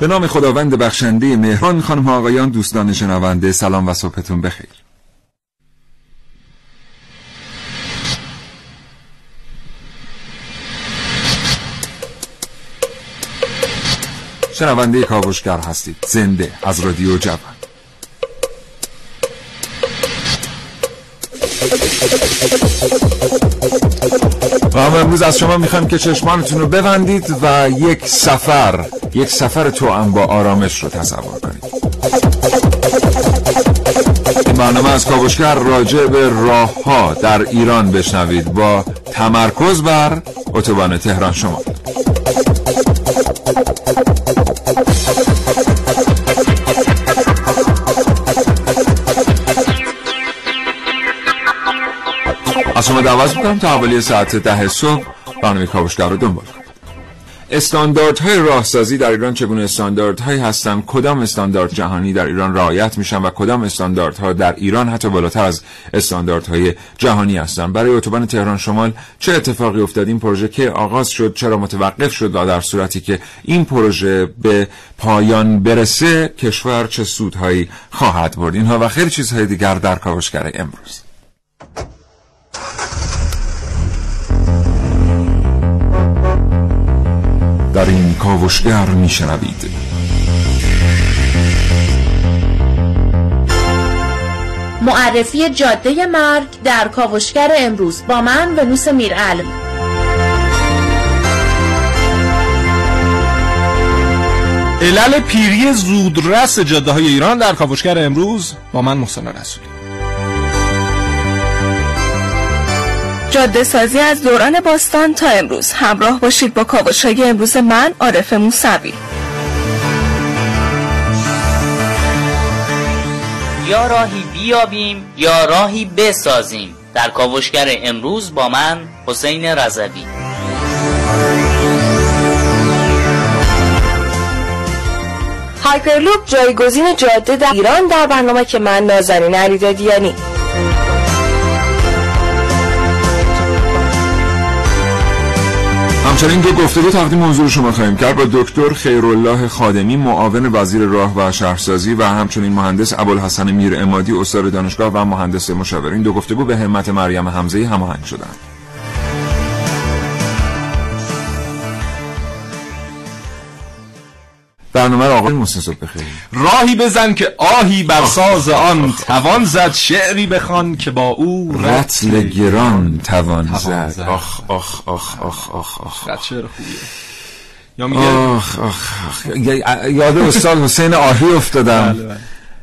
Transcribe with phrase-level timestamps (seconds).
[0.00, 4.68] به نام خداوند بخشنده مهران خانم آقایان دوستان شنونده سلام و صبحتون بخیر.
[14.52, 15.96] شنونده کاوشگر هستید.
[16.08, 17.55] زنده از رادیو جوان.
[24.72, 28.84] و هم امروز از شما می‌خوایم که چشمانتون رو ببندید و یک سفر
[29.14, 31.64] یک سفر تو هم با آرامش رو تصور کنید.
[34.46, 38.52] این برنامه از کاوشگر راجع به راه ها در ایران بشنوید.
[38.52, 40.22] با تمرکز بر
[40.54, 41.62] اتوبان تهران شما.
[52.86, 55.04] شما دعوت می‌کنم تا حوالی ساعت ده صبح
[55.42, 56.66] برنامه کاوشگر رو دنبال کنید.
[57.50, 63.30] استانداردهای راهسازی در ایران چگونه استانداردهایی هستند؟ کدام استاندارد جهانی در ایران رعایت میشن و
[63.30, 65.62] کدام استانداردها در ایران حتی بالاتر از
[65.94, 71.34] استانداردهای جهانی هستند؟ برای اتوبان تهران شمال چه اتفاقی افتاد؟ این پروژه که آغاز شد
[71.34, 77.68] چرا متوقف شد و در صورتی که این پروژه به پایان برسه کشور چه سودهایی
[77.90, 81.05] خواهد برد؟ اینها و خیلی چیزهای دیگر در کاوشگر امروز.
[87.76, 89.70] در این کاوشگر میشنوید
[94.82, 99.44] معرفی جاده مرگ در کاوشگر امروز با من ونوس میرعلم.
[104.82, 109.75] علل پیری زودرس جاده های ایران در کاوشگر امروز با من محسن رسولی.
[113.30, 115.72] جاده سازی از دوران باستان تا امروز.
[115.72, 118.92] همراه باشید با کاوش های امروز من عارف موسوی.
[123.68, 126.76] یا راهی بیابیم یا راهی بسازیم.
[126.94, 130.06] در کاوشگر امروز با من حسین رضوی.
[135.64, 140.14] هایپرلوپ جایگزین جاده در ایران در برنامه که من نازنین علیدادیانی.
[146.16, 148.16] همچنین دو گفتگو تقدیم حضور شما خواهیم کرد.
[148.16, 154.12] با دکتر خیرالله خادمی معاون وزیر راه و شهرسازی و همچنین مهندس ابوالحسن میر امادی
[154.12, 158.55] استاد دانشگاه و مهندس مشاور این دو گفتگو به همت مریم حمزه هماهنگ شدند.
[164.76, 166.02] برنامه آقای محسن بخیر.
[166.32, 172.22] راهی بزن که آهی بر ساز آن توان زد شعری بخوان که با او رتل
[172.22, 174.00] گران توان زد.
[174.08, 176.24] آخ آخ آخ آخ آخ آخ.
[176.28, 176.76] شعر خوبیه.
[177.78, 179.26] یا میگه آخ آخ
[179.90, 181.92] یاد استاد حسین آهی افتادم.
[181.92, 182.16] بله، بله.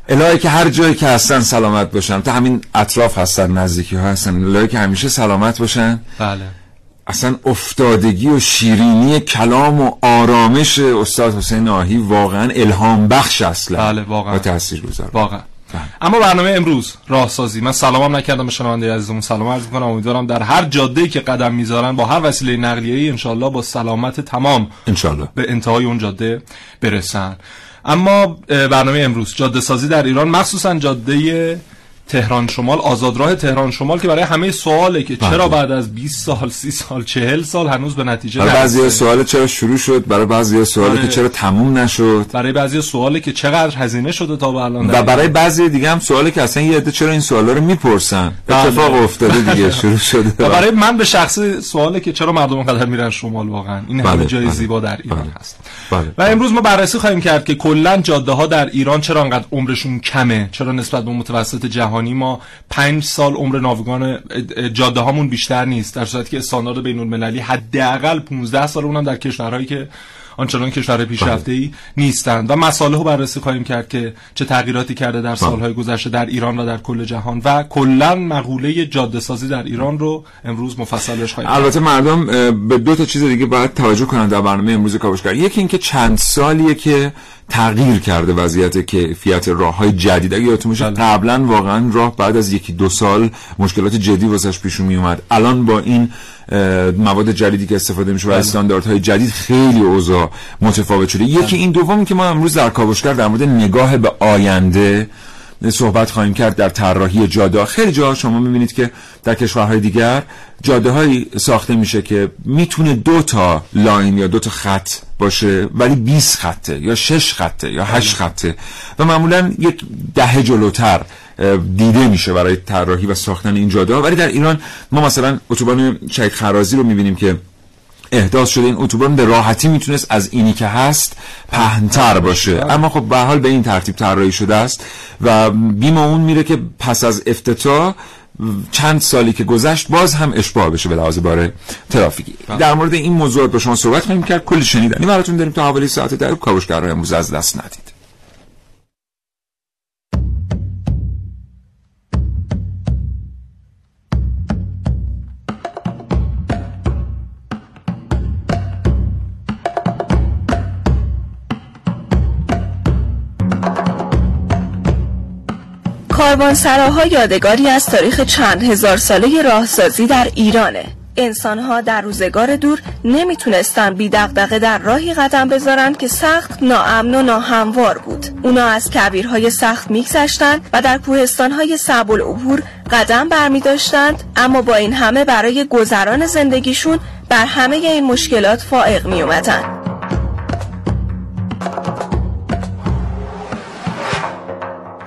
[0.09, 2.21] الهی که هر جایی که هستن سلامت باشن.
[2.21, 4.43] تا همین اطراف هستن نزدیکی ها هستن.
[4.43, 5.99] الهی که همیشه سلامت باشن.
[6.19, 6.62] بله.
[7.07, 13.77] اصلا افتادگی و شیرینی کلام و آرامش استاد حسین آهی واقعا الهام بخش اصلا.
[13.77, 14.35] بله، واقعا.
[14.35, 14.39] و
[14.87, 15.39] گذار واقعا.
[16.01, 17.61] اما برنامه امروز راهسازی.
[17.61, 19.21] من سلامم نکردم به شنونده عزیزمون.
[19.21, 19.83] سلام عرض می‌کنم.
[19.83, 24.67] امیدوارم در هر جاده که قدم می‌ذارن با هر وسیله نقلیه‌ای انشالله با سلامت تمام
[24.87, 26.41] انشالله به انتهای اون جاده
[26.81, 27.35] برسن.
[27.85, 31.59] اما برنامه امروز جاده سازی در ایران مخصوصا جاده
[32.07, 36.49] تهران شمال آزادراه تهران شمال که برای همه سواله که چرا بعد از 20 سال
[36.49, 40.65] 30 سال 40 سال هنوز به نتیجه برای بعضی؟ سوال چرا شروع شد برای بعضی
[40.65, 41.01] سوال آره.
[41.01, 45.03] که چرا تموم نشد برای بعضی سواله که چقدر هزینه شده تا به الان و؟
[45.03, 48.57] برای بعضی دیگه هم سوالی که اصلا یه عده چرا این سوالا رو می‌پرسن بله.
[48.57, 52.85] اتفاق افتاده دیگه شروع شده و برای من به شخصی سواله که چرا مردم انقدر
[52.85, 55.31] میرن شمال واقعا این همه بله، جای بله، زیبا در ایران بله.
[55.39, 55.59] هست
[55.93, 56.11] بله.
[56.17, 59.99] و امروز ما بررسی خواهیم کرد که کلا جاده ها در ایران چرا انقدر عمرشون
[59.99, 64.19] کمه چرا نسبت به متوسط جهانی ما پنج سال عمر ناوگان
[64.73, 69.15] جاده هامون بیشتر نیست در صورتی که استاندارد بین المللی حداقل 15 سال اونم در
[69.15, 69.87] کشورهایی که
[70.37, 72.51] آنچنان کشورهای پیشرفته ای نیستند.
[72.51, 76.59] و مسائل رو بررسی خواهیم کرد که چه تغییراتی کرده در سالهای گذشته در ایران
[76.59, 81.33] و در کل جهان و کلا مقوله جاده سازی در ایران رو امروز مفصل بهش
[81.33, 82.25] خواهیم البته مردم
[82.67, 85.35] به دو تا چیز دیگه باید توجه کنن در برنامه امروز کاوشگر.
[85.35, 87.13] یکی اینکه چند سالیه که
[87.49, 90.33] تغییر کرده وضعیت کیفیت راه های جدید.
[90.33, 94.79] اگه یادتون باشه قبلا واقعا راه بعد از یکی دو سال مشکلات جدی واسش پیش
[94.79, 96.09] می اومد الان با این
[96.97, 100.31] مواد جدیدی که استفاده میشه و استانداردهای جدید خیلی اوضاع
[100.61, 101.23] متفاوت شده.
[101.23, 105.09] یکی این دومی که ما امروز در کاوشگر در مورد نگاه به آینده
[105.69, 107.65] صحبت خواهیم کرد در طراحی جاده.
[107.65, 108.91] خیلی جا شما می‌بینید که
[109.23, 110.23] در کشورهای دیگر
[110.63, 115.95] جاده هایی ساخته میشه که می‌تونه دو تا لاین یا دو تا خط باشه ولی
[115.95, 118.55] 20 خطه یا 6 خطه یا 8 خطه.
[118.99, 119.81] و معمولا یک
[120.15, 121.01] دهه جلوتر
[121.77, 126.31] دیده میشه برای طراحی و ساختن این جاده ولی در ایران ما مثلا اتوبان شهید
[126.31, 127.37] خرازی رو می‌بینیم که
[128.11, 128.65] احداث شده.
[128.65, 131.15] این اتوبان به راحتی می‌تونست از اینی که هست
[131.51, 132.65] پهنتر باشه.
[132.69, 134.85] اما خب به حال به این ترتیب طراحی شده است
[135.21, 137.95] و بیم اون میره که پس از افتتاح
[138.71, 141.51] چند سالی که گذشت باز هم اشباه بشه به لحاظ بار
[141.89, 142.35] ترافیکی.
[142.47, 142.57] بله.
[142.57, 144.45] در مورد این موضوع با شما صحبت خواهیم کرد.
[144.45, 147.92] کلی شنیدنی براتون داریم تا حوالی ساعت در کاوشگرای امروز از دست ندید.
[166.33, 170.85] کاروانسراها یادگاری از تاریخ چند هزار ساله راهسازی در ایرانه.
[171.17, 177.21] انسانها در روزگار دور نمی‌تونستن بی دقدقه در راهی قدم بذارن که سخت ناامن و
[177.21, 178.25] ناهموار بود.
[178.43, 184.75] اونا از کبیرهای سخت میگذشتن و در کوهستانهای صعب العبور قدم برمی داشتند اما با
[184.75, 186.99] این همه برای گذران زندگیشون
[187.29, 189.23] بر همه این مشکلات فائق می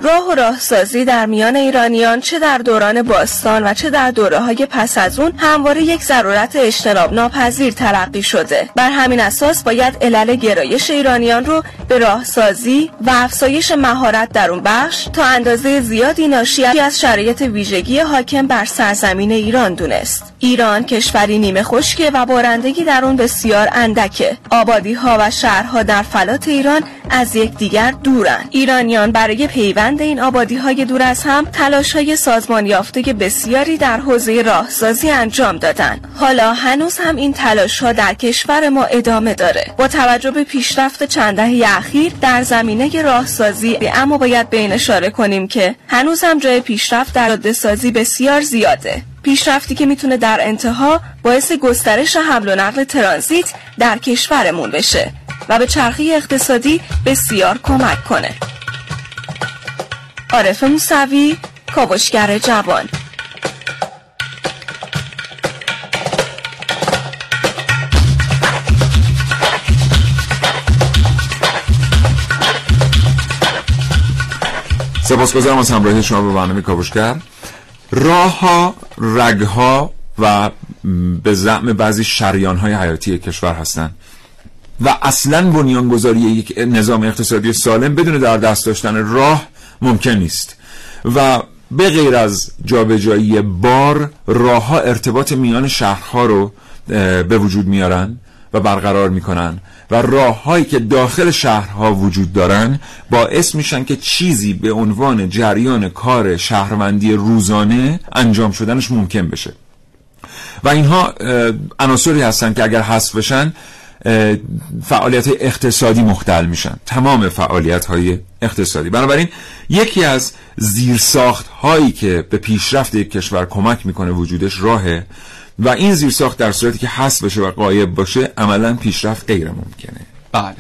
[0.06, 4.66] راه و راهسازی در میان ایرانیان چه در دوران باستان و چه در دوره های
[4.70, 8.68] پس از اون همواره یک ضرورت اجتناب ناپذیر تلقی شده.
[8.76, 14.60] بر همین اساس باید علل گرایش ایرانیان رو به راهسازی و افزایش مهارت در اون
[14.60, 20.35] بخش تا اندازه زیادی ناشی از شرایط ویژگی حاکم بر سرزمین ایران دونست.
[20.38, 24.36] ایران کشوری نیمه خشکه و بارندگی در اون بسیار اندکه.
[24.50, 28.44] آبادی ها و شهرها در فلات ایران از یکدیگر دورن.
[28.50, 34.00] ایرانیان برای پیوند این آبادی های دور از هم تلاش های سازمان یافته بسیاری در
[34.00, 36.00] حوزه راهسازی انجام دادن.
[36.14, 39.74] حالا هنوز هم این تلاش ها در کشور ما ادامه داره.
[39.78, 45.10] با توجه به پیشرفت چند دهه اخیر در زمینه راهسازی اما باید به این اشاره
[45.10, 49.02] کنیم که هنوز هم جای پیشرفت در سازی بسیار زیاده.
[49.26, 55.12] پیشرفتی که می‌تونه در انتها باعث گسترش حمل و نقل ترانزیت در کشورمون بشه
[55.48, 58.34] و به چرخی اقتصادی بسیار کمک کنه.
[60.32, 61.36] عارف موسوی
[61.74, 62.88] کاوشگر جوان.
[75.04, 77.16] سپاسگزارم از همراهی شما به برنامه کاوشگر.
[77.96, 80.50] راه ها رگ ها و
[81.22, 83.94] به زعم بعضی شریان های حیاتی کشور هستند.
[84.80, 89.46] و اصلا بنیانگذاری یک نظام اقتصادی سالم بدون در دست داشتن راه
[89.82, 90.56] ممکن نیست.
[91.14, 96.52] و به غیر از جابجایی بار راه ها ارتباط میان شهرها رو
[97.28, 98.18] به وجود میارن
[98.52, 99.58] و برقرار می‌کنن.
[99.90, 102.80] و راههایی که داخل شهرها وجود دارن
[103.10, 109.52] باعث میشن که چیزی به عنوان جریان کار شهروندی روزانه انجام شدنش ممکن بشه.
[110.64, 111.14] و اینها
[111.78, 113.52] عناصری هستن که اگر حذف بشن
[114.84, 116.76] فعالیت اقتصادی مختل میشن.
[116.86, 118.90] تمام فعالیت های اقتصادی.
[118.90, 119.28] بنابراین
[119.68, 125.06] یکی از زیرساخت هایی که به پیشرفت یک کشور کمک می‌کنه وجودش راهه
[125.58, 130.00] و این زیرساخت در صورتی که حذف بشه و قایب باشه عملا پیشرفت غیر ممکنه.
[130.32, 130.56] بله.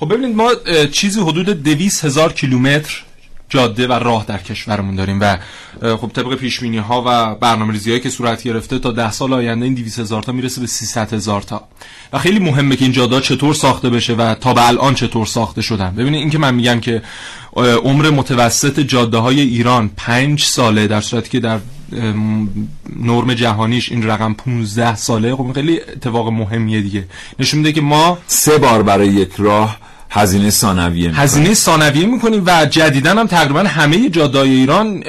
[0.00, 0.50] خب ببینید ما
[0.92, 3.04] چیزی حدود دویست هزار کیلومتر
[3.48, 5.36] جاده و راه در کشورمون داریم و
[5.96, 9.74] خب طبق پیش ها و برنامه‌ریزی هایی که صورت گرفته تا ده سال آینده این
[9.74, 11.68] 200 هزار تا می‌رسه به 300 هزار تا.
[12.12, 15.62] و خیلی مهمه که این جاده چطور ساخته بشه و تا به الان چطور ساخته
[15.62, 15.90] شدن.
[15.90, 17.02] ببینید این که من میگم که
[17.56, 21.58] عمر متوسط جاده های ایران پنج ساله در صورتی که در
[22.96, 25.36] نرم جهانیش این رقم 15 ساله.
[25.36, 27.04] خب خیلی اتفاق مهمیه دیگه.
[27.38, 29.78] نشون میده که ما سه بار برای یک راه
[30.10, 35.02] هزینه ثانویه هزینه ثانویه می‌کنیم و جدیدا هم تقریبا همه جادای ایران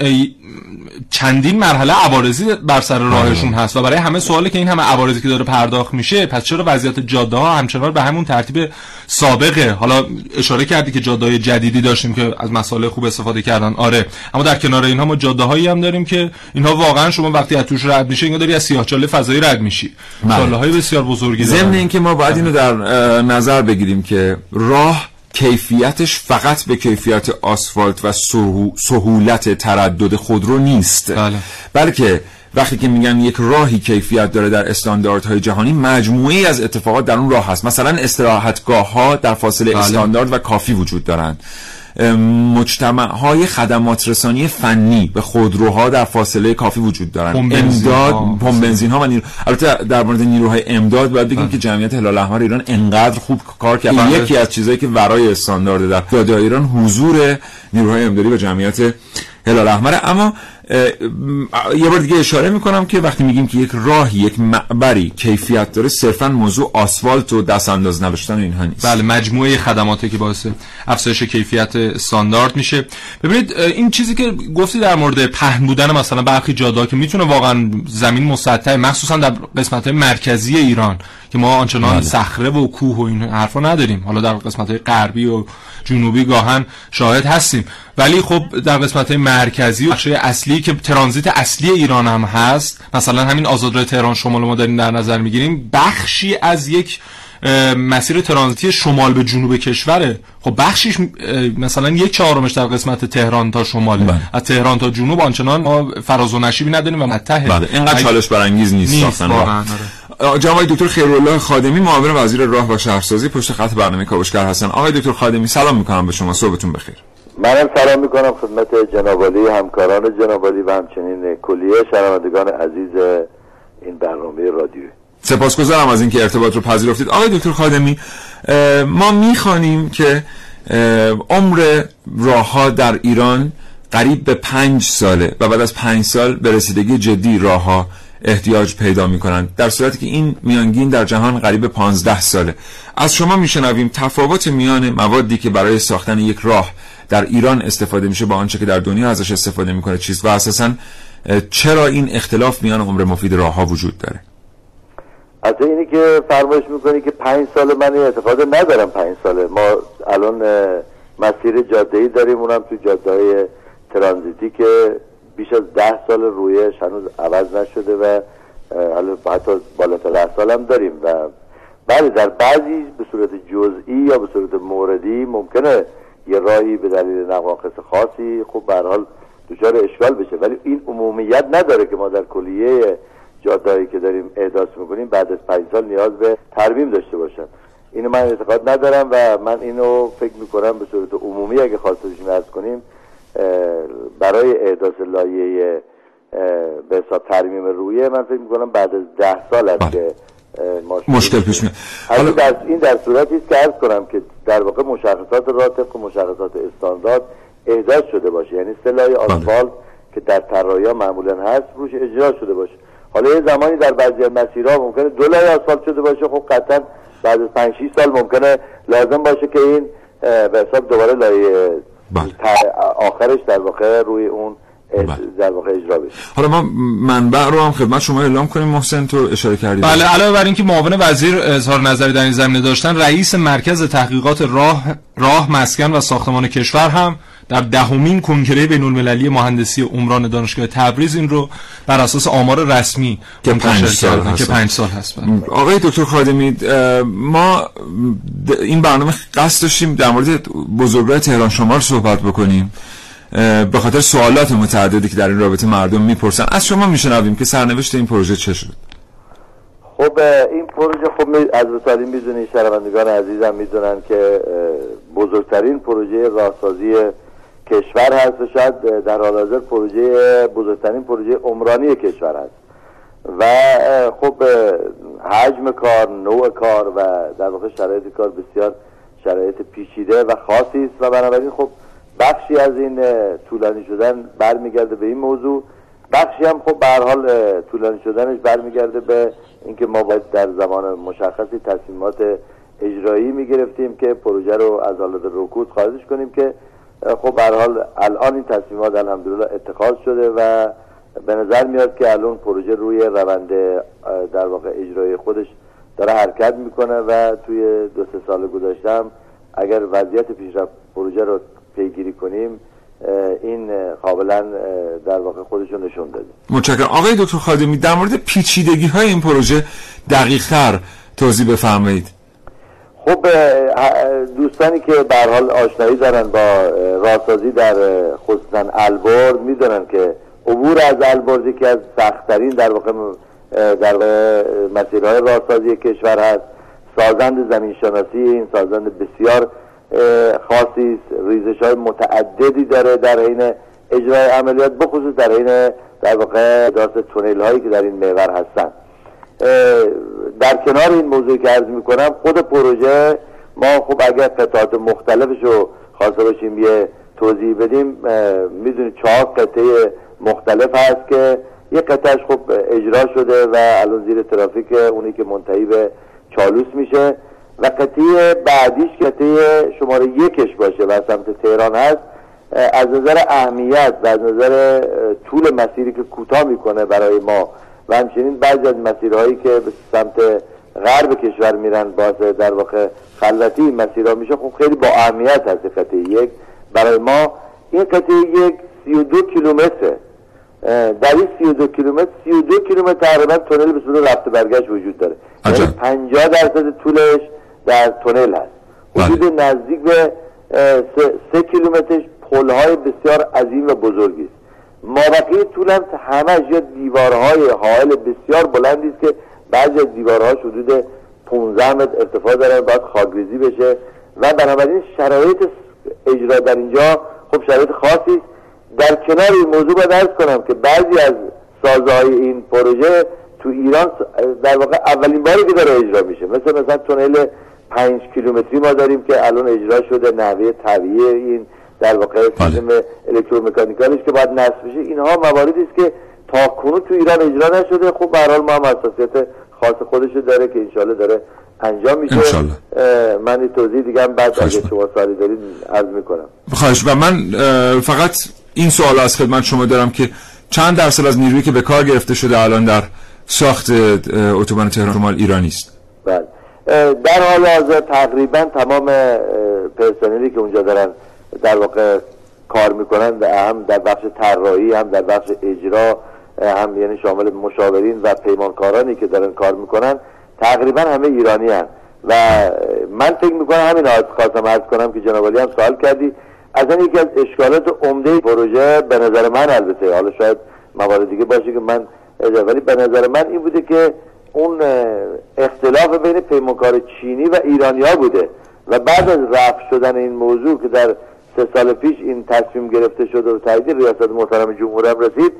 [1.09, 5.21] چندین مرحله عوارضی بر سر راهشون هست و برای همه سوالی که این همه عوارضی
[5.21, 8.69] که داره پرداخت میشه پس چرا وضعیت جاده ها همچنان به همون ترتیب
[9.07, 10.05] سابقه؟ حالا
[10.37, 13.73] اشاره کردی که جاده جدیدی داشتیم که از مسائل خوب استفاده کردن.
[13.73, 14.05] آره.
[14.33, 17.65] اما در کنار اینها ما جاده هایی هم داریم که اینها واقعا شما وقتی از
[17.65, 19.91] توش رد میشه داری از سیاهچاله فضایی رد میشی.
[20.29, 20.55] چاله.
[20.57, 22.73] های بسیار بزرگی ضمن اینکه ما باید اینو در
[23.21, 28.11] نظر بگیریم که راه کیفیتش فقط به کیفیت آسفالت و
[28.75, 31.37] سهولت تردد خودرو نیست بله.
[31.73, 32.21] بلکه
[32.53, 37.29] وقتی که میگن یک راهی کیفیت داره در استانداردهای جهانی مجموعی از اتفاقات در اون
[37.29, 39.79] راه هست مثلا استراحتگاه ها در فاصله بله.
[39.79, 41.43] استاندارد و کافی وجود دارند
[42.55, 48.91] مجتمع های خدمات رسانی فنی به خودروها در فاصله کافی وجود دارن امداد پمپ بنزین
[48.91, 49.21] ها و نیرو...
[49.47, 51.49] البته در مورد نیروهای امداد باید بگیم.
[51.49, 54.19] که جمعیت هلال احمر ایران انقدر خوب کار کرد بله.
[54.19, 57.37] یکی از چیزایی که ورای استاندارد در داده ایران حضور
[57.73, 58.93] نیروهای امدادی و جمعیت
[59.47, 60.33] هلال احمر اما
[60.69, 65.89] یه بار دیگه اشاره می‌کنم که وقتی میگیم که یک راهی یک معبری کیفیت داره
[65.89, 68.85] صرفا موضوع آسفالت و دست انداز نوشتن اینها نیست.
[68.85, 70.47] بله مجموعه خدماتی که باعث
[70.87, 72.85] افزایش کیفیت استاندارد میشه.
[73.23, 77.71] ببینید این چیزی که گفتی در مورد پهن بودن مثلا برخی جاده که می‌تونه واقعا
[77.87, 80.97] زمین مسطح مخصوصا در قسمت مرکزی ایران
[81.31, 82.01] که ما آنچنان بله.
[82.01, 84.03] صخره و کوه و این حرفا نداریم.
[84.05, 85.43] حالا در قسمت غربی و
[85.85, 87.65] جنوبی گاهن شاهد هستیم.
[87.97, 93.25] ولی خب در قسمت مرکزی و بخش اصلی که ترانزیت اصلی ایران هم هست مثلا
[93.25, 96.99] همین آزادراه تهران شمال ما داریم در نظر می‌گیریم بخشی از یک
[97.77, 100.19] مسیر ترانزیتی شمال به جنوب کشوره.
[100.41, 100.97] خب بخشیش
[101.57, 104.21] مثلا یک چهارمش در قسمت تهران تا شمال بله.
[104.33, 107.49] از تهران تا جنوب آنچنان ما فراز و نشیبی نداریم و متحد.
[107.49, 107.69] بله.
[107.73, 109.21] اینقدر چالش برانگیز نیست, نیست.
[110.19, 114.65] جناب دکتر خیرالله خادمی معاون وزیر راه و شهرسازی پشت خط برنامه کاوشگر هستن.
[114.65, 116.33] آقای دکتر خادمی سلام می‌کنم به شما.
[116.33, 116.95] صبحتون بخیر.
[117.37, 123.21] منم سلام می‌کنم خدمت جنابالی همکاران جنابالی و همچنین کلیه شنوندگان عزیز
[123.81, 124.89] این برنامه رادیویی
[125.21, 127.09] سپاسگزارم از اینکه ارتباط رو پذیرفتید.
[127.09, 127.97] آقای دکتر خادمی
[128.87, 130.23] ما می‌خوانیم که
[131.29, 131.83] عمر
[132.17, 133.51] راه در ایران
[133.91, 137.87] قریب به پنج ساله و بعد از پنج سال به رسیدگی جدی راه
[138.27, 142.55] احتیاج پیدا می کنند در صورتی که این میانگین در جهان قریب به 15 ساله.
[142.97, 146.71] از شما میشنویم تفاوت میان موادی که برای ساختن یک راه
[147.09, 150.25] در ایران استفاده میشه با آنچه که در دنیا ازش استفاده می‌کنه چیز.
[150.25, 150.71] و اساسا
[151.49, 154.19] چرا این اختلاف میان عمر مفید راه ها وجود داره؟
[155.43, 159.47] از اینی که فرمایش می‌کنی که پنج سال من استفاده ندارم پنج ساله.
[159.47, 159.67] ما
[160.07, 160.35] الان
[161.19, 162.37] مسیر جاده ای داریم.
[162.37, 163.45] اونم تو جاده های
[163.93, 164.95] ترانزیتی که
[165.35, 168.19] بیش از ده سال رویش هنوز عوض نشده و
[169.29, 171.13] حتی بالاتر ده سال هم داریم و
[171.87, 175.85] بله در بعضی به صورت جزئی یا به صورت موردی ممکنه
[176.27, 179.05] یه راهی به دلیل نواقص خاصی خب به حال
[179.49, 180.35] دچار اشکال بشه.
[180.35, 182.97] ولی این عمومیت نداره که ما در کلیه
[183.41, 187.45] جادهایی که داریم احداث می‌کنیم بعد از پنج سال نیاز به ترمیم داشته باشن.
[187.91, 192.51] اینو من اعتقاد ندارم و من اینو فکر می‌کنم به صورت عمومی اگه خواسته باشیم
[192.53, 192.81] کنیم
[194.19, 195.81] برای احداث لایه
[196.89, 199.91] به حساب ترمیم رویه من فکر می‌کنم بعد از ده سال است بله.
[199.91, 200.13] که
[201.07, 201.73] مشکل پیش میاد.
[202.09, 205.97] حالا در این در صورتی است که عرض کنم که در واقع مشخصات را طبق
[205.97, 207.21] مشخصات استاندارد
[207.67, 208.55] احداث شده باشه.
[208.55, 209.17] یعنی سلای بله.
[209.17, 209.71] آسفالت
[210.13, 212.73] که در طراحی معمولا هست روش اجرا شده باشه.
[213.13, 216.27] حالا یه زمانی در بعضی مسیرها ممکنه دو لایه آسفالت شده باشه.
[216.27, 216.79] خب قطعا
[217.23, 219.89] بعد از 5 6 سال ممکنه لازم باشه که این
[220.21, 221.69] به حساب دوباره لایه
[222.11, 222.35] بله.
[222.95, 224.55] آخرش در واقع روی اون
[224.97, 225.17] بله.
[225.39, 226.61] در واقع اجرا بشه حالا ما
[227.01, 230.63] منبع رو هم خدمت شما اعلام کنیم محسن تو اشاره کردید بله علاوه بر اینکه
[230.63, 234.83] معاون وزیر اظهار نظری در این زمینه داشتن رئیس مرکز تحقیقات راه
[235.17, 237.15] راه مسکن و ساختمان کشور هم
[237.49, 241.49] در دهمین کنگره بین المللی مهندسی عمران دانشگاه تبریز این رو
[241.87, 244.45] بر اساس آمار رسمی که پنج سال هست.
[244.45, 245.19] که پنج سال هست.
[245.47, 246.57] آقای دکتر خادمی
[247.05, 247.69] ما
[248.59, 250.43] این برنامه قصد داشتیم در مورد
[250.79, 252.73] بزرگراه تهران شمال صحبت بکنیم.
[253.71, 256.45] به خاطر سوالات متعددی که در این رابطه مردم می‌پرسن.
[256.51, 258.73] از شما میشنویم که سرنوشت این پروژه چه شد.
[259.97, 260.19] خب
[260.51, 264.41] این پروژه خب از بسیاری می‌دونی شنوندگان عزیزم می‌دونن که
[265.15, 266.93] بزرگترین پروژه راهسازی
[267.71, 272.65] کشور هست و شاید در حال حاضر پروژه بزرگترین پروژه عمرانی کشور هست.
[273.39, 273.45] و
[274.21, 274.43] خب
[275.29, 277.03] حجم کار نوع کار و
[277.37, 278.75] در واقع شرایط کار بسیار
[279.23, 280.93] شرایط پیچیده و خاصی است.
[280.99, 281.69] و بنابراین خب
[282.19, 283.01] بخشی از این
[283.49, 285.63] طولانی شدن برمیگرده به این موضوع.
[286.13, 289.31] بخشی هم خب به حال طولانی شدنش برمیگرده به
[289.65, 292.23] اینکه ما باید در زمان مشخصی تصمیمات
[292.81, 296.53] اجرایی می‌گرفتیم که پروژه رو از حالت رکود خارجش کنیم که
[297.05, 300.67] خب به حال الان این تصمیمات الحمدلله اتخاذ شده و
[301.25, 303.49] به نظر میاد که الان پروژه روی روند
[304.33, 305.47] در واقع اجرای خودش
[305.97, 309.11] داره حرکت می‌کنه و توی دو سه سال گذاشتم
[309.53, 311.39] اگر وضعیت پیشرفت پروژه رو
[311.75, 312.59] پیگیری کنیم
[313.43, 314.45] این قابلا
[315.05, 316.25] در واقع خودشون نشون داده.
[316.49, 316.87] متشکرم.
[316.87, 319.63] آقای دکتر خادمی در مورد پیچیدگی های این پروژه
[320.09, 320.79] دقیق تر
[321.17, 322.14] توضیح بفرمایید.
[323.05, 323.27] خب
[324.37, 326.69] دوستانی که به حال آشنایی دارن با
[327.03, 327.75] راهسازی در
[328.17, 330.15] خصوصا البرد می‌دونن که
[330.47, 332.91] عبور از البرد که از سختترین در واقع
[333.75, 333.95] در
[334.75, 336.41] مسیرهای راهسازی کشور هست.
[336.97, 339.51] سازند زمین شناسی این سازند بسیار
[340.49, 343.51] خاصی ریزش های متعددی داره در حین
[343.91, 345.69] اجرای عملیات بخصوص در حین
[346.01, 348.71] در واقع داست تونل هایی که در این محور هستن.
[350.39, 353.19] در کنار این موضوع که عرض می‌کنم خود پروژه
[353.55, 357.97] ما خب اگر قطعات مختلفش رو خواسته باشیم یه توضیح بدیم
[358.63, 361.37] می‌دونید چهار قطعه مختلف هست که
[361.71, 365.91] یه قطعش خب اجرا شده و الان زیر ترافیک اونی که منتهی به
[366.37, 367.17] چالوس میشه
[367.59, 371.97] و قطعه بعدیش قطعه شماره یکش باشه و سمت تهران هست.
[372.73, 374.81] از نظر اهمیت و از نظر
[375.25, 377.49] طول مسیری که کوتاه می‌کنه برای ما
[377.89, 380.43] و همچنین بعضی از مسیرهایی که به سمت
[380.85, 382.87] غرب کشور میرن باعث در واقع
[383.19, 386.29] خلوتی مسیرها میشه خب خیلی با اهمیت هست قطعه یک.
[386.73, 387.33] برای ما
[387.71, 389.97] این قطعه یک 32 کیلومتره.
[391.01, 395.15] در این 32 کیلومتر 32 کیلومتر تقریبا تونل به صورت رفت برگشت وجود داره.
[395.45, 397.21] یعنی 50 درصد طولش
[397.65, 398.47] در تونل هست.
[398.95, 399.05] بله.
[399.05, 400.11] حدود نزدیک به
[401.33, 404.34] 3 کیلومترش پلهای بسیار عظیم و بزرگی است.
[404.85, 409.15] مابقی طول هم همش یا دیوارهای حائل بسیار بلندی است که
[409.51, 410.85] بعضی از دیوارهاش حدود
[411.25, 413.77] 15 متر ارتفاع دارن باید خاکریزی بشه
[414.17, 415.47] و بنابراین شرایط
[416.07, 417.01] اجرا در اینجا
[417.31, 418.21] خب شرایط خاصی
[418.77, 421.13] در کنار این موضوع باید ارز کنم که بعضی از
[421.63, 423.05] سازه های این پروژه
[423.39, 423.91] تو ایران
[424.43, 426.25] در واقع اولین باری که داره اجرا میشه.
[426.25, 427.25] مثل مثلا تونل
[427.69, 431.45] پنج کیلومتری ما داریم که الان اجرا شده نحوه طبیعی این
[431.79, 432.49] در واقع بله.
[432.49, 432.67] سیستم
[433.07, 435.91] الکترومکانیکالش که باید نصب بشه اینها مواردی است که
[436.27, 437.91] تا کنون تو ایران اجرا نشده.
[437.91, 439.27] خب به حال ما هم حساسیت
[439.61, 441.21] خاص خودش داره که انشالله داره
[441.61, 442.15] انجام میشه.
[443.25, 445.39] من این توضیح دیگه هم بعد اگه شما سوالی دارید
[445.69, 446.25] عرض می‌کنم.
[446.53, 447.31] خواهش و من
[447.81, 448.17] فقط
[448.53, 450.09] این سوال از خدمت شما دارم که
[450.49, 452.83] چند درصد از نیرویی که به کار گرفته شده الان در
[453.25, 453.69] ساخت
[454.39, 455.71] اتوبان تهران شمال ایرانی است؟
[456.05, 456.23] بله.
[456.93, 458.85] در حال حاضر تقریبا تمام
[459.77, 460.87] پرسنلی که اونجا دارن
[461.41, 461.99] در واقع
[462.49, 465.97] کار می‌کنن هم در بخش طراحی هم در بخش اجرا
[466.41, 469.99] هم یعنی شامل مشاورین و پیمانکارانی که دارن کار می‌کنن
[470.41, 471.65] تقریبا همه ایرانی هن.
[472.03, 472.13] و
[472.89, 476.11] من فکر می‌کنم همین آیت خواستم عرض کنم که جناب هم سوال کردی.
[476.53, 480.37] از این یکی از اشکالات عمده پروژه به نظر من البته حالا شاید
[480.75, 481.87] موارد دیگه باشه که من
[482.19, 483.93] ولی به نظر من این بوده که
[484.33, 484.61] اون
[485.37, 488.29] اختلاف بین پیمانکار چینی و ایرانیا بوده.
[488.67, 490.95] و بعد از رفع شدن این موضوع که در
[491.35, 495.31] سه سال پیش این تصمیم گرفته شد و تایید ریاست محترم جمهور هم رسید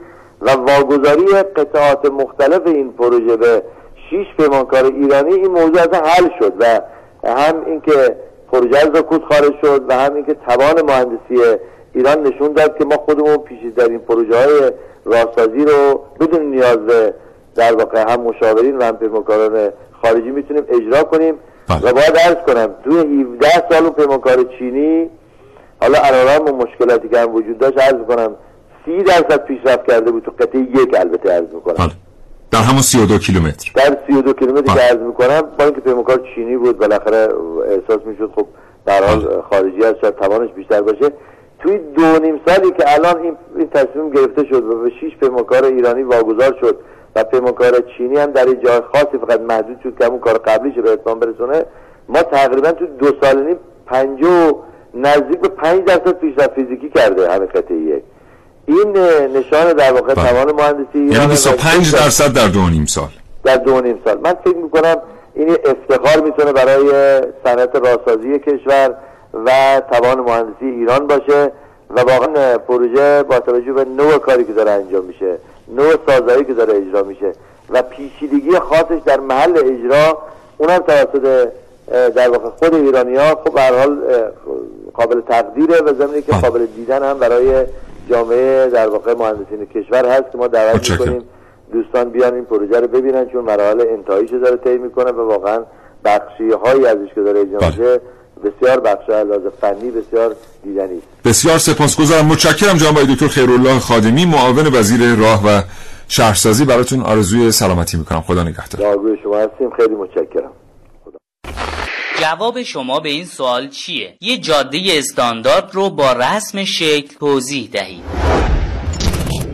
[0.41, 3.63] و واگذاری قطعات مختلف این پروژه به
[4.09, 6.81] شیش پیمانکار ایرانی این موضوع از حل شد و
[7.23, 8.15] هم اینکه
[8.51, 11.57] پروژه از کود خارج شد و هم اینکه توان مهندسی
[11.93, 14.71] ایران نشون داد که ما خودمون پیش در این پروژه های
[15.05, 17.13] راهسازی رو بدون نیاز به
[17.55, 19.69] در واقع هم مشاورین و هم پیمانکاران
[20.01, 21.35] خارجی می‌تونیم اجرا کنیم
[21.69, 21.79] بله.
[21.79, 25.09] و باید ارز کنم توی 17 سال پیمانکار چینی
[25.85, 28.35] حالا علارم و مشکلاتی که هم وجود داشت عرض کنم
[28.85, 31.91] سی درصد پیشرفت کرده بود تو قطعه یک البته عرض می‌کنم بله.
[32.51, 36.77] در همون 32 کیلومتر در 32 کیلومتر که عرض می‌کنم با اینکه پیمانکار چینی بود
[36.77, 37.27] بالاخره
[37.67, 38.47] احساس می‌شد خب
[38.85, 39.41] در حال بله.
[39.41, 41.11] خارجی از شاید توانش بیشتر باشه
[41.59, 45.65] توی دو نیم سالی که الان این, این تصمیم گرفته شد و به شیش پیمانکار
[45.65, 46.79] ایرانی واگذار شد
[47.15, 50.91] و پیمانکار چینی هم در جای خاصی فقط محدود شد که همون کار قبلیش به
[50.91, 51.65] اتمام برسونه
[52.09, 54.57] ما تقریبا تو دو سال نیم پنجو
[54.95, 58.03] نزدیک به پنج درصد پیشرفت فیزیکی کرده قطعه یک
[58.65, 58.97] این
[59.37, 60.29] نشان در واقع بله.
[60.29, 63.09] توان مهندسی یعنی 25 درصد در دو نیم سال.
[63.43, 64.17] در دو نیم سال.
[64.23, 64.95] من فکر می‌کنم
[65.35, 66.89] این افتخار می‌تونه برای
[67.43, 68.95] صنعت راهسازی کشور
[69.45, 71.51] و توان مهندسی ایران باشه
[71.89, 76.53] و واقعا پروژه با توجه به نوع کاری که داره انجام میشه نوع سازایی که
[76.53, 77.33] داره اجرا میشه
[77.69, 80.17] و پیچیدگی خاصش در محل اجرا
[80.57, 81.47] اونم توسط
[81.87, 83.97] در واقع خود ایرانی ها خب هر حال
[84.93, 87.65] قابل تقدیره و زمینی که قابل دیدن هم برای
[88.09, 91.23] جامعه در واقع مهندسین کشور هست که ما دعوت می‌کنیم
[91.73, 95.63] دوستان بیان این پروژه رو ببینن چون مراحل انتهاییش داره طی می‌کنه و واقعا
[96.05, 98.01] بخشی هایی ازش که داره اجرا میشه
[98.43, 102.25] بسیار بخش لازم فنی بسیار دیدنی بسیار سپاسگزارم.
[102.25, 105.61] متشکرم جناب دکتر خیرالله خادمی معاون وزیر راه و
[106.07, 106.65] شهرسازی.
[106.65, 108.21] براتون آرزوی سلامتی می‌کنم.
[108.21, 108.97] خدا نگهدار.
[109.23, 109.69] شما هستیم.
[109.77, 110.51] خیلی متشکرم.
[112.21, 118.34] جواب شما به این سوال چیه؟ یه جاده استاندارد رو با رسم شکل توضیح دهید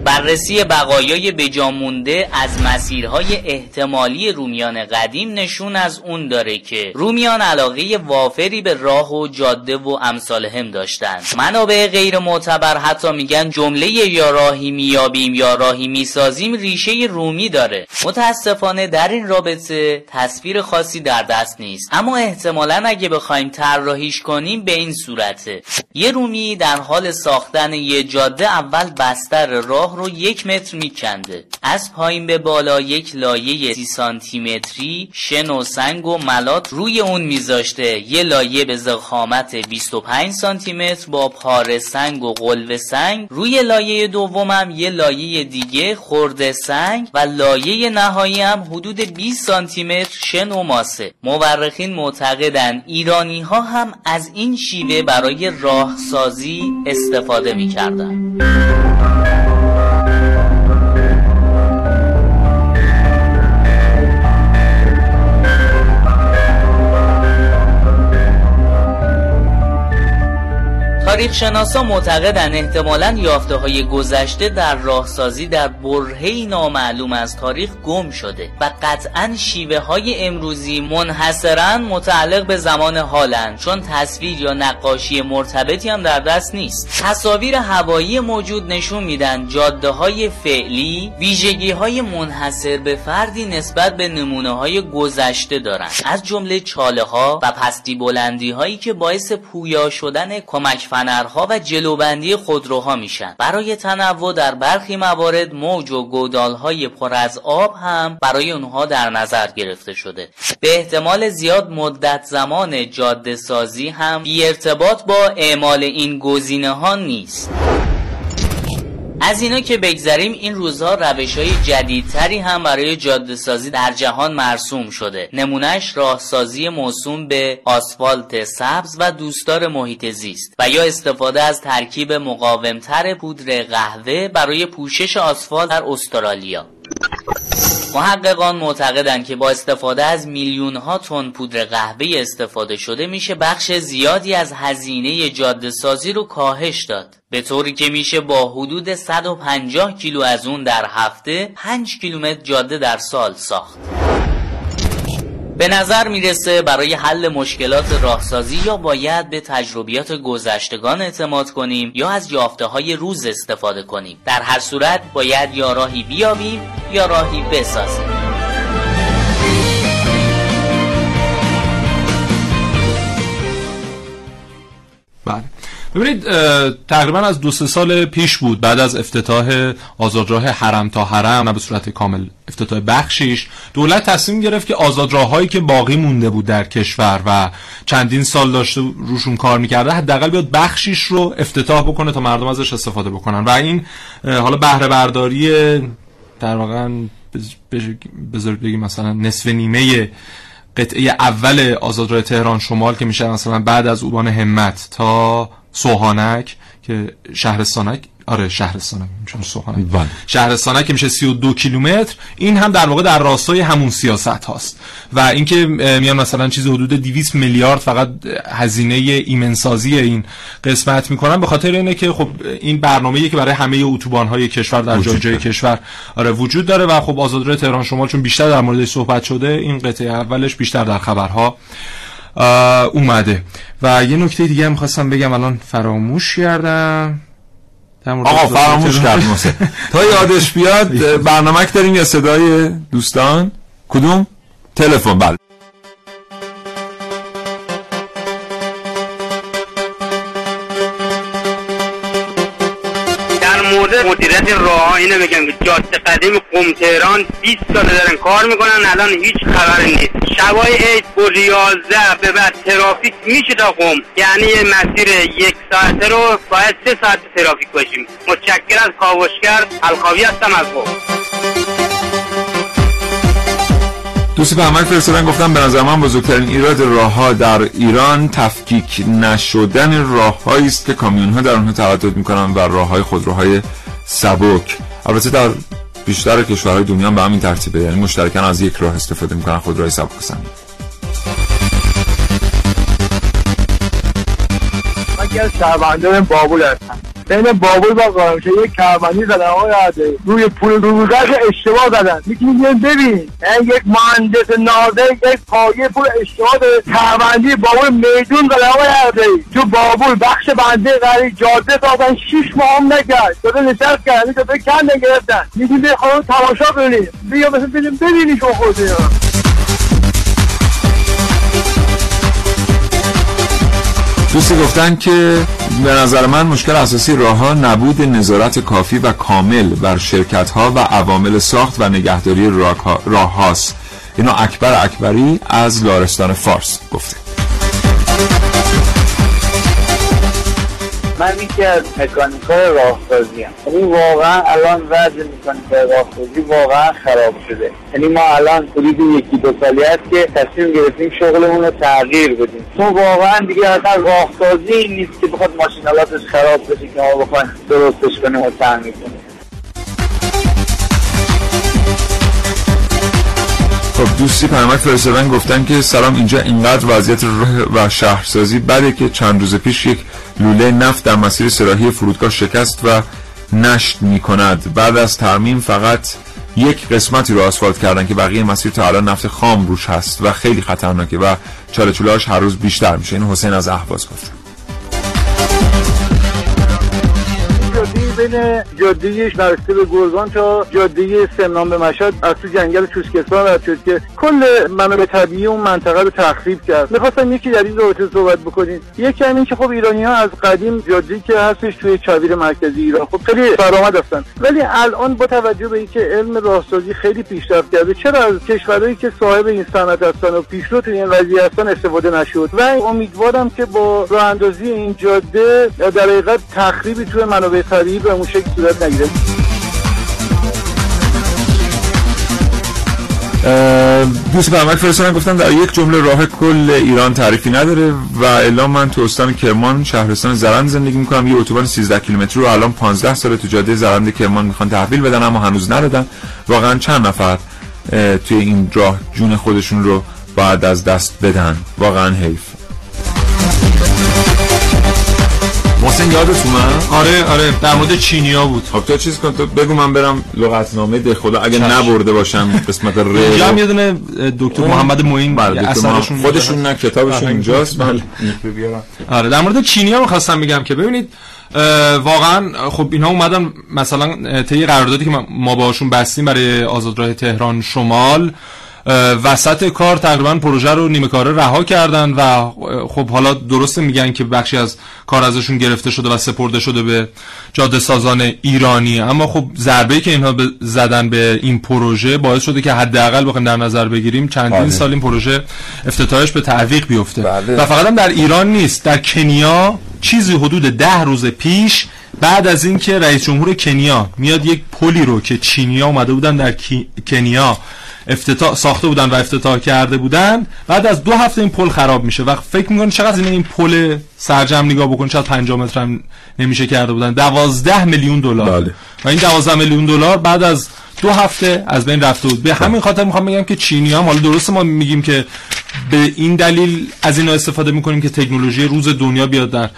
[0.06, 8.00] بررسی بقایای بجامونده از مسیرهای احتمالی رومیان قدیم نشون از اون داره که رومیان علاقه
[8.08, 11.24] وافری به راه و جاده و امثال هم داشتند.
[11.38, 17.88] منابع غیر معتبر حتی میگن جمله یا راهی میابیم یا راهی می‌سازیم ریشه رومی داره.
[18.06, 21.90] متاسفانه در این رابطه تصویر خاصی در دست نیست.
[21.92, 25.62] اما احتمالا اگه بخوایم طراحیش کنیم به این صورته.
[25.94, 31.44] یه رومی در حال ساختن یه جاده اول بستر راه رو یک متر میکنده.
[31.62, 37.22] از پایین به بالا یک لایه سی سانتیمتری شن و سنگ و ملات روی اون
[37.22, 38.12] میذاشته.
[38.12, 43.28] یه لایه به زخامت 25 سانتیمتر با پاره سنگ و قلوه سنگ.
[43.30, 50.18] روی لایه دومم یه لایه دیگه خورده سنگ و لایه نهایی هم حدود 20 سانتیمتر
[50.24, 51.14] شن و ماسه.
[51.24, 59.21] مورخین معتقدن ایرانی ها هم از این شیوه برای راهسازی استفاده می‌کردن.
[71.22, 78.10] تاریخ شناسا معتقدن احتمالا یافته های گذشته در راهسازی در برهی نامعلوم از تاریخ گم
[78.12, 85.22] شده و قطعا شیوه های امروزی منحصرا متعلق به زمان حالند چون تصویر یا نقاشی
[85.22, 87.02] مرتبطی هم در دست نیست.
[87.04, 94.08] تصاویر هوایی موجود نشون میدن جاده های فعلی ویژگی های منحصر به فردی نسبت به
[94.08, 95.92] نمونه های گذشته دارند.
[96.06, 101.60] از جمله چاله ها و پستی بلندی هایی که باعث پویا شدن کمک فنرها و
[101.60, 103.36] جلوبندی خودروها میشن.
[103.40, 109.10] برای تنوع در برخی موارد موج و گودالهای پر از آب هم برای اونها در
[109.10, 110.30] نظر گرفته شده.
[110.60, 116.96] به احتمال زیاد مدت زمان جاده سازی هم بی ارتباط با اعمال این گزینه ها
[116.96, 117.50] نیست.
[119.24, 124.34] از اینا که بگذریم این روزها روش های جدیدتری هم برای جاده سازی در جهان
[124.34, 125.30] مرسوم شده.
[125.34, 132.14] نمونهش راهسازی موسوم به آسفالت سبز و دوستدار محیط زیست و یا استفاده از ترکیب
[132.14, 136.66] مقاومتر پودر قهوه برای پوشش آسفالت در استرالیا.
[137.96, 143.72] محققان معتقدند که با استفاده از میلیون ها تن پودر قهوه استفاده شده میشه بخش
[143.72, 147.16] زیادی از هزینه جاده سازی رو کاهش داد.
[147.30, 152.78] به طوری که میشه با حدود 150 کیلو از اون در هفته 5 کیلومتر جاده
[152.78, 153.78] در سال ساخت.
[155.62, 162.10] به نظر می‌رسه برای حل مشکلات راهسازی یا باید به تجربیات گذشتگان اعتماد کنیم یا
[162.10, 164.18] از یافته های روز استفاده کنیم.
[164.26, 168.06] در هر صورت باید یا راهی بیابیم یا راهی بسازیم.
[175.26, 175.44] بله.
[175.96, 176.26] ببینید
[176.88, 181.54] تقریبا از دو سه سال پیش بود بعد از افتتاح آزادراه حرم تا حرم نه
[181.54, 186.64] به صورت کامل افتتاح بخشیش دولت تصمیم گرفت که آزادراههایی که باقی مونده بود در
[186.64, 187.50] کشور و
[187.86, 192.74] چندین سال داشته روشون کار می‌کرده حداقل بیاد بخشیش رو افتتاح بکنه تا مردم ازش
[192.74, 193.44] استفاده بکنن.
[193.44, 193.86] و این
[194.24, 195.50] حالا بهره برداری
[196.40, 196.90] در واقع
[198.34, 200.12] بذارید بگیم مثلا نصف نیمه
[200.78, 207.16] قطعه اول آزادراه تهران شمال که میشه مثلا بعد از اوبان همت تا سوهانک که
[207.34, 209.86] شهرستانک آره شهرستانک چون سوهانک.
[209.92, 210.08] بله.
[210.28, 212.16] شهرستانک که میشه 32 کیلومتر.
[212.38, 214.80] این هم در واقع در راستای همون سیاست هاست.
[215.14, 218.10] و اینکه میان مثلا چیز حدود 200 میلیارد فقط
[218.52, 220.24] هزینه ایمنسازی این
[220.64, 221.38] قسمت می‌کنن.
[221.40, 222.30] به خاطر اینه که خب
[222.62, 225.80] این برنامه‌ای که برای همه اتوبان های کشور در جای جای کشور
[226.16, 226.86] آره وجود داره.
[226.86, 230.84] و خب آزادراه تهران شمال چون بیشتر در موردش صحبت شده این قطعه اولش بیشتر
[230.84, 231.58] در خبرها.
[232.94, 233.44] اومده.
[233.82, 237.22] و یه نکته دیگه هم خواستم بگم الان فراموش کردم.
[238.06, 239.24] آقا فراموش کرد
[239.92, 240.92] تا یادش بیاد
[241.28, 243.52] برنامه داریم یا صدای دوستان؟
[243.90, 244.28] کدوم؟
[244.76, 245.38] تلفن بله.
[254.06, 259.38] مدیریت راه اینو بگم جاده قدیم قم تهران 20 ساله دارن کار می‌کنن الان هیچ
[259.56, 260.38] خبر نیست.
[260.38, 266.40] شبای عید با ریاضه به بعد ترافیک میشه تا قم یعنی مسیر یک ساعته رو
[266.50, 268.08] باید سه ساعت ترافیک باشیم.
[268.28, 270.92] متشکر از کاوشگر الخاوی هستم از قم
[274.36, 279.04] دوستی به عمل فرستادن گفتم به نظر من بزرگترین ایراد راه ها در ایران تفکیک
[279.08, 283.62] نشدن راه است که کامیون ها در اونها تردد می‌کنن و راه های خودروهای
[284.06, 284.78] سبک.
[285.06, 285.50] البته در
[286.06, 287.80] بیشتر کشورهای دنیا به همین ترتیبه.
[287.80, 290.12] یعنی مشترکان از یک راه استفاده می‌کنن خودروهای سبک
[295.18, 297.11] من از شهروندان بابول هستم.
[297.32, 302.22] بین بابل و قائمچه یک کرمانی زدن آقای عده روی پول روزش اشتباه زدن.
[302.26, 303.30] می‌تونی ببین.
[303.64, 306.52] یک مهندس نازه یک پایه پول اشتباه
[306.86, 312.78] کرمانی بابل میدون زدن آقای عده تو بابل بخش بنده غری جاده سازن شیش ماه
[312.78, 313.36] هم نکرد.
[313.44, 319.10] داده نشست کرد داده کند گرفتن می‌تونی خانم تماشا ببینی بیا مثل ببینی شما خودتون.
[324.34, 325.38] دوستی گفتن که
[325.80, 330.80] به نظر من مشکل اساسی راه نبود نظارت کافی و کامل بر شرکت ها و
[330.80, 332.50] عوامل ساخت و نگهداری
[333.06, 333.76] راه هاست
[334.18, 337.21] اینا اکبر اکبری از لارستان فارس گفته.
[341.22, 347.36] من یکی از مکانیک های راهسازی هم یعنی واقعا الان وضع مکانیک راهسازی واقعا خراب
[347.50, 347.72] شده.
[347.94, 352.66] یعنی ما الان حدود یکی دو سالی هست که تصمیم گرفتیم شغلمون رو تغییر بدیم.
[352.78, 358.20] تو واقعا دیگه اصلا راهسازی نیست که بخواد ماشینالاتش خراب بشه که ما بخوایم درستش
[358.24, 359.20] کنیم و تعمیر کنیم.
[363.94, 369.10] خب دوستی پیامک فرستادن گفتن که سلام اینجا اینقدر وضعیت راه و شهرسازی بده که
[369.10, 369.98] چند روز پیش یک
[370.40, 373.02] لوله نفت در مسیر سراحی فرودگاه شکست و
[373.54, 376.08] نشت می کند بعد از ترمیم فقط
[376.56, 380.32] یک قسمتی رو آسفالت کردن که بقیه مسیر تا الان نفت خام روش هست و
[380.32, 381.36] خیلی خطرناکه و
[381.72, 381.94] چاله
[382.28, 383.16] هر روز بیشتر میشه.
[383.16, 384.41] این حسین از اهواز گفت.
[388.22, 393.64] بین جاده نرسته به گرگان تا جاده سمنان به مشهد از تو جنگل چوسکستان رد
[393.64, 396.92] شد که کل منابع طبیعی اون منطقه رو تخریب کرد.
[396.92, 398.82] می‌خواستم یکی در این رابطه صحبت بکنیم.
[398.98, 403.06] یکی همین که خب ایرانی ها از قدیم جاده که هستش توی چویر مرکزی ایران.
[403.06, 404.24] خب خیلی فرامد هستن.
[404.42, 409.12] ولی الان با توجه به اینکه علم راهسازی خیلی پیشرفت کرده چرا از کشورهایی که
[409.20, 413.66] صاحب این صنعت هستن و پیشرو تو این قضیه هستن استفاده نشد؟ و امیدوارم که
[413.66, 418.84] با راه اندازی این جاده در حقیقت تخریبی توی منابع طبیعی به اون شکل صورت
[418.84, 419.10] نگیره.
[424.34, 428.90] دوست برمک فرستانم گفتن در یک جمله راه کل ایران تعریفی نداره و الا من
[428.90, 431.28] تو استان کرمان شهرستان زرند زندگی می‌کنم.
[431.28, 435.24] یه اتوبان 13 کیلومتر رو الان 15 ساله تو جاده زرند کرمان می‌خوان تحویل بدن
[435.24, 436.06] اما هنوز ندادن.
[436.48, 437.38] واقعا چند نفر
[438.28, 440.04] توی این راه جون خودشون رو
[440.36, 442.42] باید از دست بدن؟ واقعا حیف.
[446.02, 447.54] محسن یادت اومد آره آره.
[447.62, 448.64] در مورد چینیا بود.
[448.74, 451.42] خب تو چیز کن تو بگو من برم لغتنامه ده خدا.
[451.42, 453.96] اگه نبرده باشم قسمت ر اینجا یه دونه
[454.40, 457.82] دکتر محمد معین بله اثرشون خودشون نه کتابشون اینجاست.
[457.82, 458.02] من
[459.10, 461.14] آره در مورد چینیا می‌خواستم بگم که ببینید
[462.04, 468.34] واقعا خب اینا اومدن مثلا طی قراردادی که ما باشون بستیم برای آزادراه تهران شمال
[469.24, 472.52] وسط کار تقریبا پروژه رو نیمه کاره رها کردن و
[472.88, 474.76] خب حالا درست میگن که بخشی از
[475.08, 477.08] کار ازشون گرفته شده و سپرده شده به
[477.54, 482.74] جاده سازان ایرانی اما خب ضربه که اینها زدن به این پروژه باعث شده که
[482.74, 484.70] حداقل بخوایم در نظر بگیریم چندین بله.
[484.70, 485.44] سال این پروژه
[485.88, 487.56] افتتاحش به تعویق بیفته بله.
[487.56, 491.88] و فقط هم در ایران نیست در کنیا چیزی حدود ده روز پیش
[492.22, 496.56] بعد از اینکه رئیس جمهور کنیا میاد یک پلی رو که چینیا اومده بودن در
[497.08, 497.58] کنیا
[498.08, 500.48] افتتاح ساخته بودن و افتتاح کرده بودن.
[500.68, 502.24] بعد از دو هفته این پل خراب میشه.
[502.24, 506.04] و فکر می‌کنی چقدر این این پل سرجم نگاه بکن چقدر 5 متر هم
[506.40, 508.62] نمیشه کرده بودن؟ 12 میلیون دلار.
[508.62, 508.74] بله.
[509.06, 510.68] و این 12 میلیون دلار بعد از
[511.02, 512.44] دو هفته از بین رفته بود.
[512.44, 515.26] به همین خاطر می‌خوام بگم که چینی هم حالا درست ما میگیم که
[515.92, 519.70] به این دلیل از اینا استفاده می‌کنیم که تکنولوژی روز دنیا بیاد در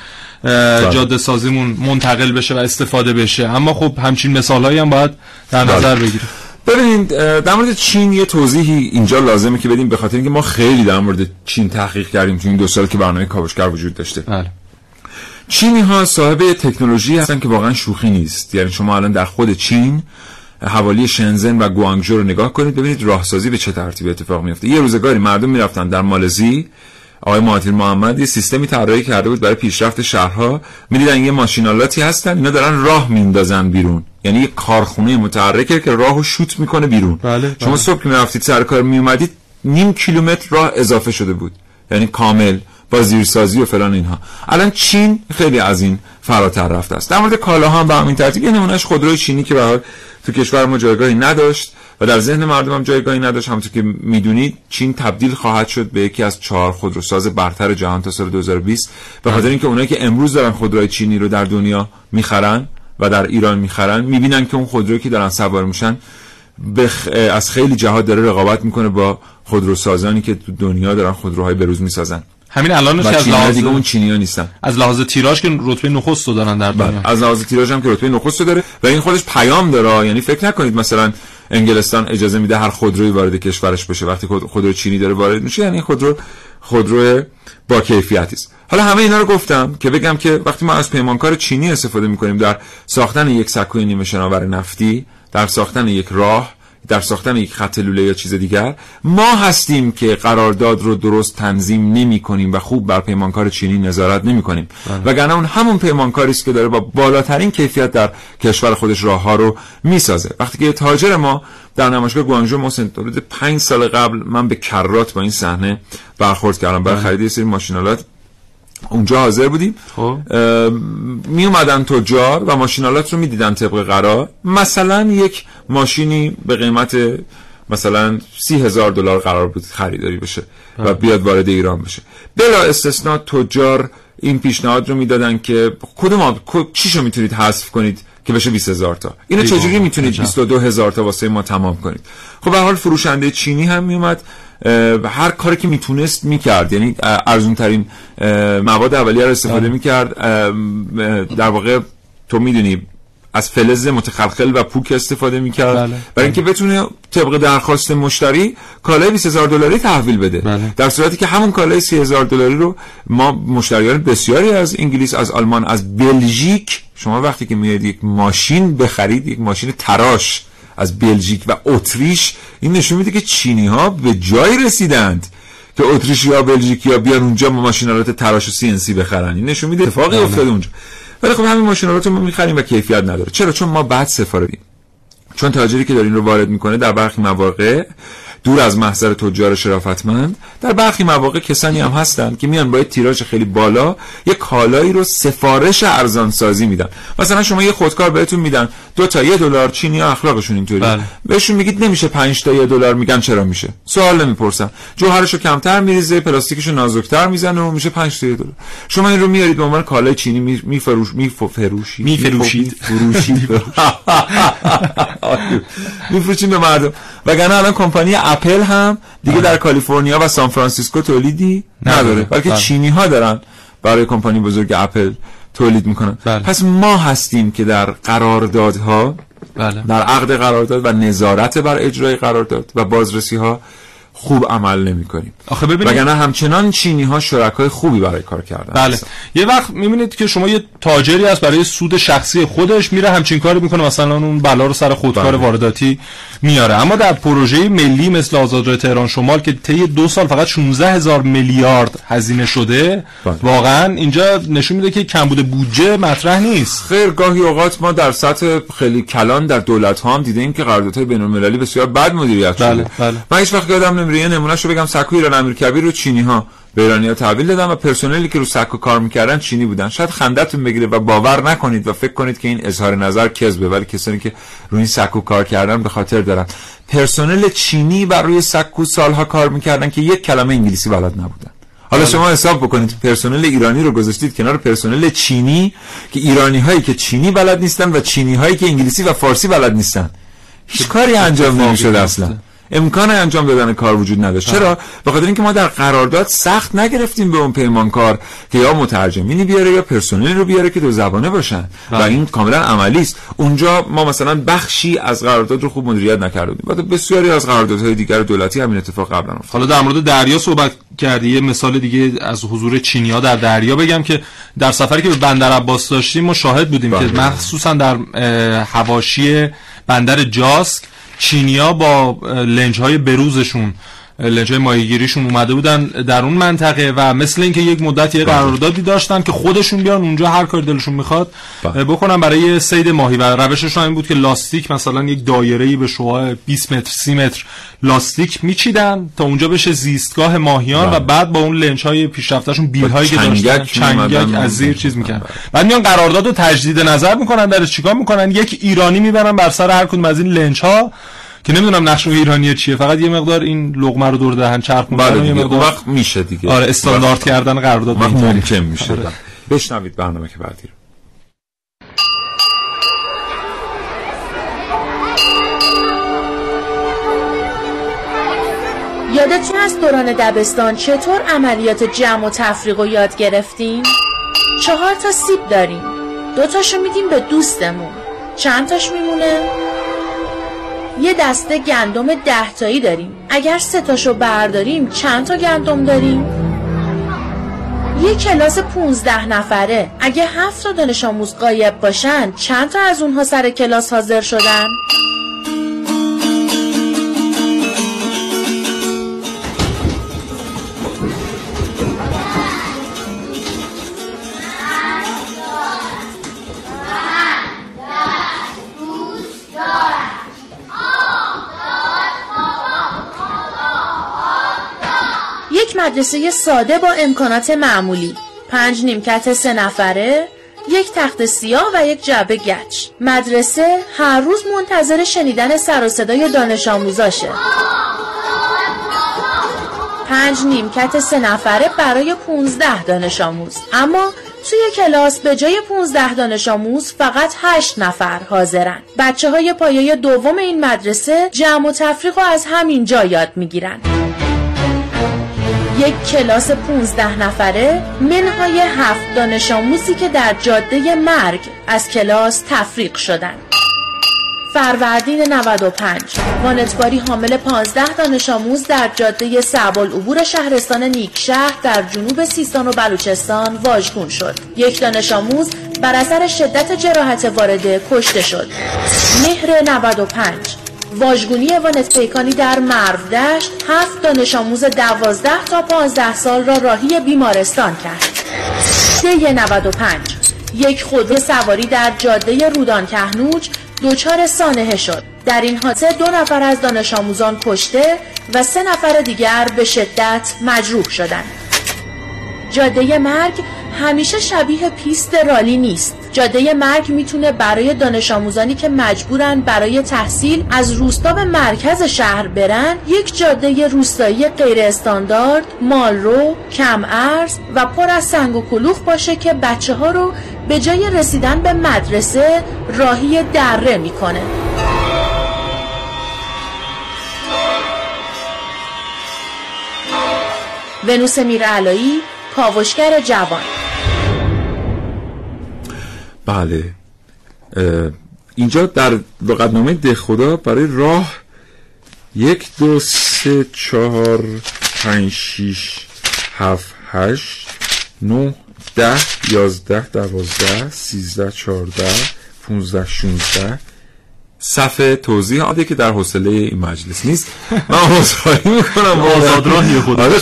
[0.44, 0.90] بله.
[0.94, 3.50] جاده سازیمون منتقل بشه و استفاده بشه.
[3.50, 5.12] اما خب همچین مثال هم باید
[5.52, 5.78] در بله.
[5.78, 6.24] نظر بگیره
[6.68, 7.08] ببینید
[7.40, 11.00] در مورد چین یه توضیحی اینجا لازمه که بدیم به خاطر اینکه ما خیلی در
[11.00, 14.22] مورد چین تحقیق کردیم تو این دو سال که برنامه کاوشگر وجود داشته.
[14.22, 14.52] بله.
[15.48, 18.56] چینی ها صاحب تکنولوژی هستن که واقعا شوخی نیست.
[18.56, 20.04] یعنی شما الان در خود چین
[20.62, 24.80] حوالی شنزن و گوانگجو رو نگاه کنید ببینید راهسازی به چه ترتیبی اتفاق میفته یه
[24.80, 26.68] روزگاری مردم می‌رفتن در مالزی
[27.26, 30.62] آقای مهاتیر محمد یه سیستمی طراحی کرده بود برای پیشرفت شهرها.
[30.90, 34.04] می‌دیدن یه ماشینالاتی هستن اینا دارن راه میندازن بیرون.
[34.24, 37.20] یعنی یه کارخونه متحرکه که راهو شوت می‌کنه بیرون.
[37.24, 37.78] بله، شما بله.
[37.78, 39.32] صبح که می‌رفتید سر کار میومدید
[39.64, 41.52] نیم کیلومتر راه اضافه شده بود.
[41.92, 42.58] یعنی کامل
[42.90, 44.18] با زیرسازی و فلان اینها.
[44.48, 47.10] الان چین خیلی از این فراتر رفته است.
[47.10, 49.82] در مورد کالاها هم به همین ترتیب یه نمونهش خودروی چینی که به
[50.26, 51.74] تو کشور ما جایگاهی نداشت.
[52.06, 53.50] در ذهن مردم هم جایگاهی نداشت.
[53.50, 58.12] همونطور که می‌دونید چین تبدیل خواهد شد به یکی از چهار خودروساز برتر جهان تا
[58.12, 58.90] سال 2020
[59.24, 62.68] به خاطر اینکه اونایی که امروز دارن خودروی چینی رو در دنیا می‌خرن
[63.00, 65.98] و در ایران می‌خرن می‌بینن که اون خودرویی که دارن سوار میشن
[66.78, 67.10] بخ...
[67.32, 72.24] از خیلی جهات داره رقابت می‌کنه با خودروسازانی که تو دنیا دارن خودروهای بروز می‌سازن.
[72.56, 74.50] همین الانش که از لحاظ دیگه اون چینی ها نیستن.
[74.64, 76.88] از لحاظ تیراژ که رتبه نخست رو دارن در دنیا.
[76.92, 77.10] بله.
[77.10, 80.22] از لحاظ تیراژ هم که رتبه نخست رو داره و این خودش پیام داره یعنی
[80.22, 81.14] فکر نکنید مثلا
[81.52, 84.06] انگلستان اجازه میده هر خودروی وارد کشورش بشه.
[84.06, 86.18] وقتی خود- خودرو چینی داره وارد میشه یعنی خودرو
[86.62, 87.22] خودرو
[87.70, 88.52] با کیفیتی است.
[88.72, 92.38] حالا همه اینا رو گفتم که بگم که وقتی ما از پیمانکار چینی استفاده می‌کنیم
[92.38, 96.54] در ساختن یک سکوی نیمه شناور نفتی در ساختن یک راه
[96.88, 101.94] در ساختن یک خط لوله یا چیز دیگر ما هستیم که قرارداد رو درست تنظیم
[101.94, 104.68] نمی کنیم و خوب بر پیمانکار چینی نظارت نمی کنیم
[105.06, 109.36] وگرنه اون همون پیمانکاری است که داره با بالاترین کیفیت در کشور خودش راه ها
[109.36, 110.36] رو می‌سازه.
[110.40, 111.42] وقتی که تاجر ما
[111.76, 115.80] در نمایشگاه گوانجو محسن حدود پنج سال قبل من به کرات با این صحنه
[116.18, 116.84] برخورد کردم.
[116.84, 118.06] برای خرید یه سری ماشینالات
[118.90, 119.76] اونجا حاضر بودیم.
[119.96, 120.18] خب.
[121.28, 124.30] می اومدن تجار و ماشینالات رو می‌دیدن طبق قرار.
[124.44, 126.98] مثلا یک ماشینی به قیمت
[127.70, 130.44] مثلا سی هزار دلار قرار بود خریداری بشه
[130.80, 132.02] و بیاد وارد ایران بشه.
[132.38, 133.90] بلا استثنا تجار
[134.22, 136.40] این پیشنهاد رو می‌دادن که کدوم
[136.74, 139.16] چیشو می‌تونید حذف کنید که بشه 20 هزار تا.
[139.28, 140.22] اینو ای چجوری می‌تونید عجب.
[140.22, 142.02] 22 هزار تا واسه ما تمام کنید؟
[142.42, 144.22] خب به حال فروشنده چینی هم میومد
[145.06, 146.74] هر کاری که می‌تونست می‌کرد.
[146.74, 146.96] یعنی
[147.28, 147.86] ارزون ترین
[148.66, 150.18] مواد اولیه رو استفاده می‌کرد.
[151.36, 151.80] در واقع
[152.30, 152.82] تو می‌دونی
[153.36, 155.76] از فلز متخلخل و پوک استفاده می‌کرد.
[155.76, 155.96] بله.
[156.16, 160.40] برای اینکه بتونه طبق درخواست مشتری کالای 20000 دلاری تحویل بده.
[160.40, 160.74] بله.
[160.78, 162.76] در صورتی که همون کالای 30000 دلاری رو
[163.08, 168.78] ما مشتریان بسیاری از انگلیس از آلمان از بلژیک شما وقتی که میاد یک ماشین
[168.78, 170.46] بخرید یک ماشین تراش
[170.78, 175.28] از بلژیک و اتریش این نشون میده که چینی ها به جای رسیدند
[175.78, 179.36] که اتریشی ها بلژیکی ها بیان اونجا ماشینالات تراش و سی ان سی بخرن.
[179.36, 180.70] این نشون میده اتفاقی افتاده اونجا.
[181.24, 183.32] ولی خب همین ماشینالات رو ما می‌خریم و کیفیت نداره.
[183.32, 184.60] چرا؟ چون ما بعد سفاریم
[185.36, 187.86] چون تاجری که داره این رو وارد می‌کنه در برخی مواقع
[188.44, 192.84] دور از محضر تجار شرافتمند در برخی مواقع کسانی هم هستن که میان با یه
[192.84, 196.88] تیراژ خیلی بالا یه کالایی رو سفارش ارزان سازی میدن.
[197.20, 201.04] مثلا شما یه خودکار بهتون میدن دو تا یه دلار چینی ها اخلاقشون اینطوری بله.
[201.26, 204.70] بهشون میگید نمیشه 5 تا یه دلار میگن چرا میشه؟ سوال نمی‌پرسن.
[204.96, 208.54] جوهرشو کمتر میریزه پلاستیکشو نازکتر می‌زنه و میشه 5 تا یه دلار.
[208.88, 212.06] شما این رو میارید به عنوان کالای چینی می- میفروش میفروشید.
[212.06, 212.76] میفروشید.
[212.82, 213.50] فروشید
[216.10, 216.94] میفروشیم به مردم.
[217.26, 222.02] وگرنه الان کمپانی اپل هم دیگه در کالیفرنیا و سان فرانسیسکو تولیدی نداره.
[222.02, 222.60] نداره بلکه بله.
[222.60, 223.42] چینی ها دارن
[223.82, 225.14] برای کمپانی بزرگ اپل
[225.54, 226.40] تولید می‌کنن بله.
[226.40, 229.16] پس ما هستیم که در قراردادها
[229.56, 233.60] بله در عقد قرارداد و نظارت بر اجرای قرارداد و بازرسی ها
[234.14, 238.74] خوب عمل نمی کنیم آخه ببینید وگرنه همچنان چینی ها شرکای خوبی برای کار کردن
[238.74, 239.08] بله هستن.
[239.36, 243.60] یه وقت می‌بینید که شما یه تاجری هست برای سود شخصی خودش میره همچین کاری
[243.60, 245.38] می‌کنه مثلا اون بلا رو سر خودکار بله.
[245.38, 246.00] وارداتی
[246.42, 250.92] میاره اما در پروژه ملی مثل آزادراه تهران شمال که طی دو سال فقط 16
[250.92, 253.36] هزار میلیارد هزینه شده بله.
[253.44, 258.60] واقعا اینجا نشون میده که کمبود بودجه مطرح نیست خیر گاهی اوقات ما در سطح
[258.80, 262.70] خیلی کلان در دولت ها هم دیدیم که قراردادهای بین المللی بسیار بد مدیریت شده
[262.74, 263.18] بله، بله.
[263.32, 266.82] من هیچ وقت یادم نمیره یه نمونهشو بگم سکوی ایران امیرکبیر رو چینی ها به
[266.82, 269.90] ایرانی ها تحویل دادن و پرسنلی که رو سکو کار می‌کردن چینی بودن.
[269.90, 273.86] شاید خندتون بگیره و باور نکنید و فکر کنید که این اظهار نظر کذبه ولی
[273.86, 274.34] کسانی که
[274.70, 276.46] روی این سکو کار کردن به خاطر دارن.
[276.88, 281.52] پرسنل چینی بر روی سکو سالها کار می‌کردن که یک کلمه انگلیسی بلد نبودن.
[281.92, 285.74] حالا شما حساب بکنید پرسنل ایرانی رو گذاشتید کنار پرسنل چینی
[286.12, 289.76] که ایرانی هایی که چینی بلد نیستن و چینی هایی که انگلیسی و فارسی بلد
[289.76, 290.10] نیستن.
[290.68, 292.38] هیچ کاری انجام نمی‌شد اصلا.
[292.74, 294.50] امکان انجام دادن کار وجود نداشت.
[294.50, 298.20] چرا؟ به خاطر اینکه ما در قرارداد سخت نگرفتیم به اون پیمانکار
[298.52, 301.64] که یا مترجمینی بیاره یا پرسنلی رو بیاره که دو زبانه باشن.
[301.92, 303.20] و این کاملا عملی است.
[303.38, 308.20] اونجا ما مثلا بخشی از قرارداد رو خوب مدیریت بودیم و بسیاری از قراردادهای دیگر
[308.20, 309.52] دولتی همین اتفاق قبلا افتاد.
[309.52, 311.30] حالا در مورد دریا صحبت کردی.
[311.30, 314.22] یه مثال دیگه از حضور چینیا در دریا بگم که
[314.60, 317.10] در سفری که به بندر عباس داشتیم ما شاهد بودیم بله.
[317.10, 317.98] که مخصوصا در
[318.64, 319.50] حواشی
[319.88, 320.84] بندر جاسک
[321.18, 323.74] چینیا با لنج های بروزشون
[324.20, 328.82] لنج های ماهیگیریشون اومده بودن در اون منطقه و مثل اینکه یک مدت یه قراردادی
[328.82, 331.84] داشتن که خودشون بیان اونجا هر کاری دلشون می‌خواد بله.
[331.84, 333.18] بکنن برای سید ماهی.
[333.18, 337.46] و روششون این بود که لاستیک مثلا یک دایره‌ای به شعاع 20 متر 30 متر
[337.84, 340.96] لاستیک میچیدن تا اونجا بشه زیستگاه ماهیان بله.
[340.96, 344.74] و بعد با اون لنج های پیشرفتهشون بیل هایی که داشتن چنگک و- از زیر
[344.74, 345.22] چیز می‌کنن
[345.52, 349.72] بعد میان قرارداد رو تجدید نظر می‌کنن در چیکار می‌کنن؟ یک ایرانی می‌برن بر سر
[349.72, 350.92] هر کدوم از این لنج ها
[351.44, 355.10] که نمی‌دونم نقش اون ایرانی چیه فقط یه مقدار این لقمه رو دور دهن چرخوندن
[355.10, 357.98] بله یه مقدار وقت میشه دیگه آره استاندارد وقت- کردن قرارداد.
[357.98, 359.02] ممکن میشه آره.
[359.50, 360.74] بشنوید برنامه که بعدی رو
[369.14, 373.84] یادتون از دوران دبستان چطور عملیات جمع و تفریق و یاد گرفتیم؟
[374.66, 375.82] چهار تا سیب داریم
[376.36, 377.92] دو تاشو میدیم به دوستمون
[378.36, 379.40] چند تاش میمونه؟
[381.02, 386.26] یه دسته گندم ده تایی داریم اگر سه تاشو برداریم چند تا گندم داریم؟
[388.04, 393.24] یه کلاس 15 نفره اگه هفت تا دانش آموز قایب باشن چند تا از اونها
[393.24, 394.68] سر کلاس حاضر شدن؟
[415.86, 418.16] مدرسه ساده با امکانات معمولی.
[418.50, 420.28] پنج نیمکت سه نفره
[420.70, 422.88] یک تخت سیاه و یک جعبه گچ.
[423.00, 427.30] مدرسه هر روز منتظر شنیدن سر و صدای دانش آموزاشه.
[430.10, 433.58] پنج نیمکت سه نفره برای 15 دانش آموز.
[433.74, 434.14] اما
[434.50, 438.82] توی کلاس به جای 15 دانش آموز فقط 8 نفر حاضرن.
[438.98, 443.82] بچه های پایه دوم این مدرسه جمع و تفریق رو از همین جا یاد می‌گیرن.
[445.80, 452.96] یک کلاس 15 نفره منهای هفت دانش آموزی که در جاده مرگ از کلاس تفریق
[452.96, 453.40] شدند.
[454.54, 456.02] فروردین 95
[456.44, 462.72] وانتباری حامل 15 دانش آموز در جاده صعب العبور شهرستان نیکشهر در جنوب سیستان و
[462.72, 464.36] بلوچستان واژگون شد.
[464.56, 465.50] یک دانش آموز
[465.82, 468.48] بر اثر شدت جراحت وارده کشته شد.
[469.24, 470.63] مهر 95
[471.00, 477.00] واژگونی وانت پیکانی در مرو دشت هفت دانش آموز دوازده تا پانزده سال را راهی
[477.00, 478.04] بیمارستان کرد.
[479.02, 480.00] دی 95
[480.56, 483.50] یک خودرو سواری در جاده رودان کهنوج
[483.84, 485.04] دچار سانحه شد.
[485.26, 487.98] در این حادثه دو نفر از دانش آموزان کشته
[488.34, 491.32] و سه نفر دیگر به شدت مجروح شدند.
[492.52, 493.34] جاده مرگ
[493.74, 495.98] همیشه شبیه پیست رالی نیست.
[496.12, 502.28] جاده مرگ می‌تونه برای دانش آموزانی که مجبورن برای تحصیل از روستا به مرکز شهر
[502.28, 508.80] برن یک جاده روستایی غیر استاندارد، مالرو، کم ارز و پر از سنگ و کلوخ
[508.80, 510.14] باشه که بچه ها رو
[510.48, 512.44] به جای رسیدن به مدرسه
[512.78, 514.22] راهی دره می‌کنه.
[520.88, 522.02] ونوس میرعلایی
[522.36, 523.42] کاوشگر جوان
[526.26, 526.74] بله.
[528.36, 531.14] اینجا در لغتنامه ده خدا برای راه
[532.16, 534.24] یک دو سه چهار
[534.84, 535.80] پنج شیش
[536.38, 537.48] هفت هشت
[538.02, 538.36] نه
[538.76, 538.98] ده
[539.32, 541.92] یازده دوازده سیزده چهارده
[542.42, 543.60] پونزده شونزده.
[544.40, 547.28] صفحه توضیح آده که در حوصله این مجلس نیست.
[547.70, 550.20] من حوصله می‌کنم آزاد راهی خود آره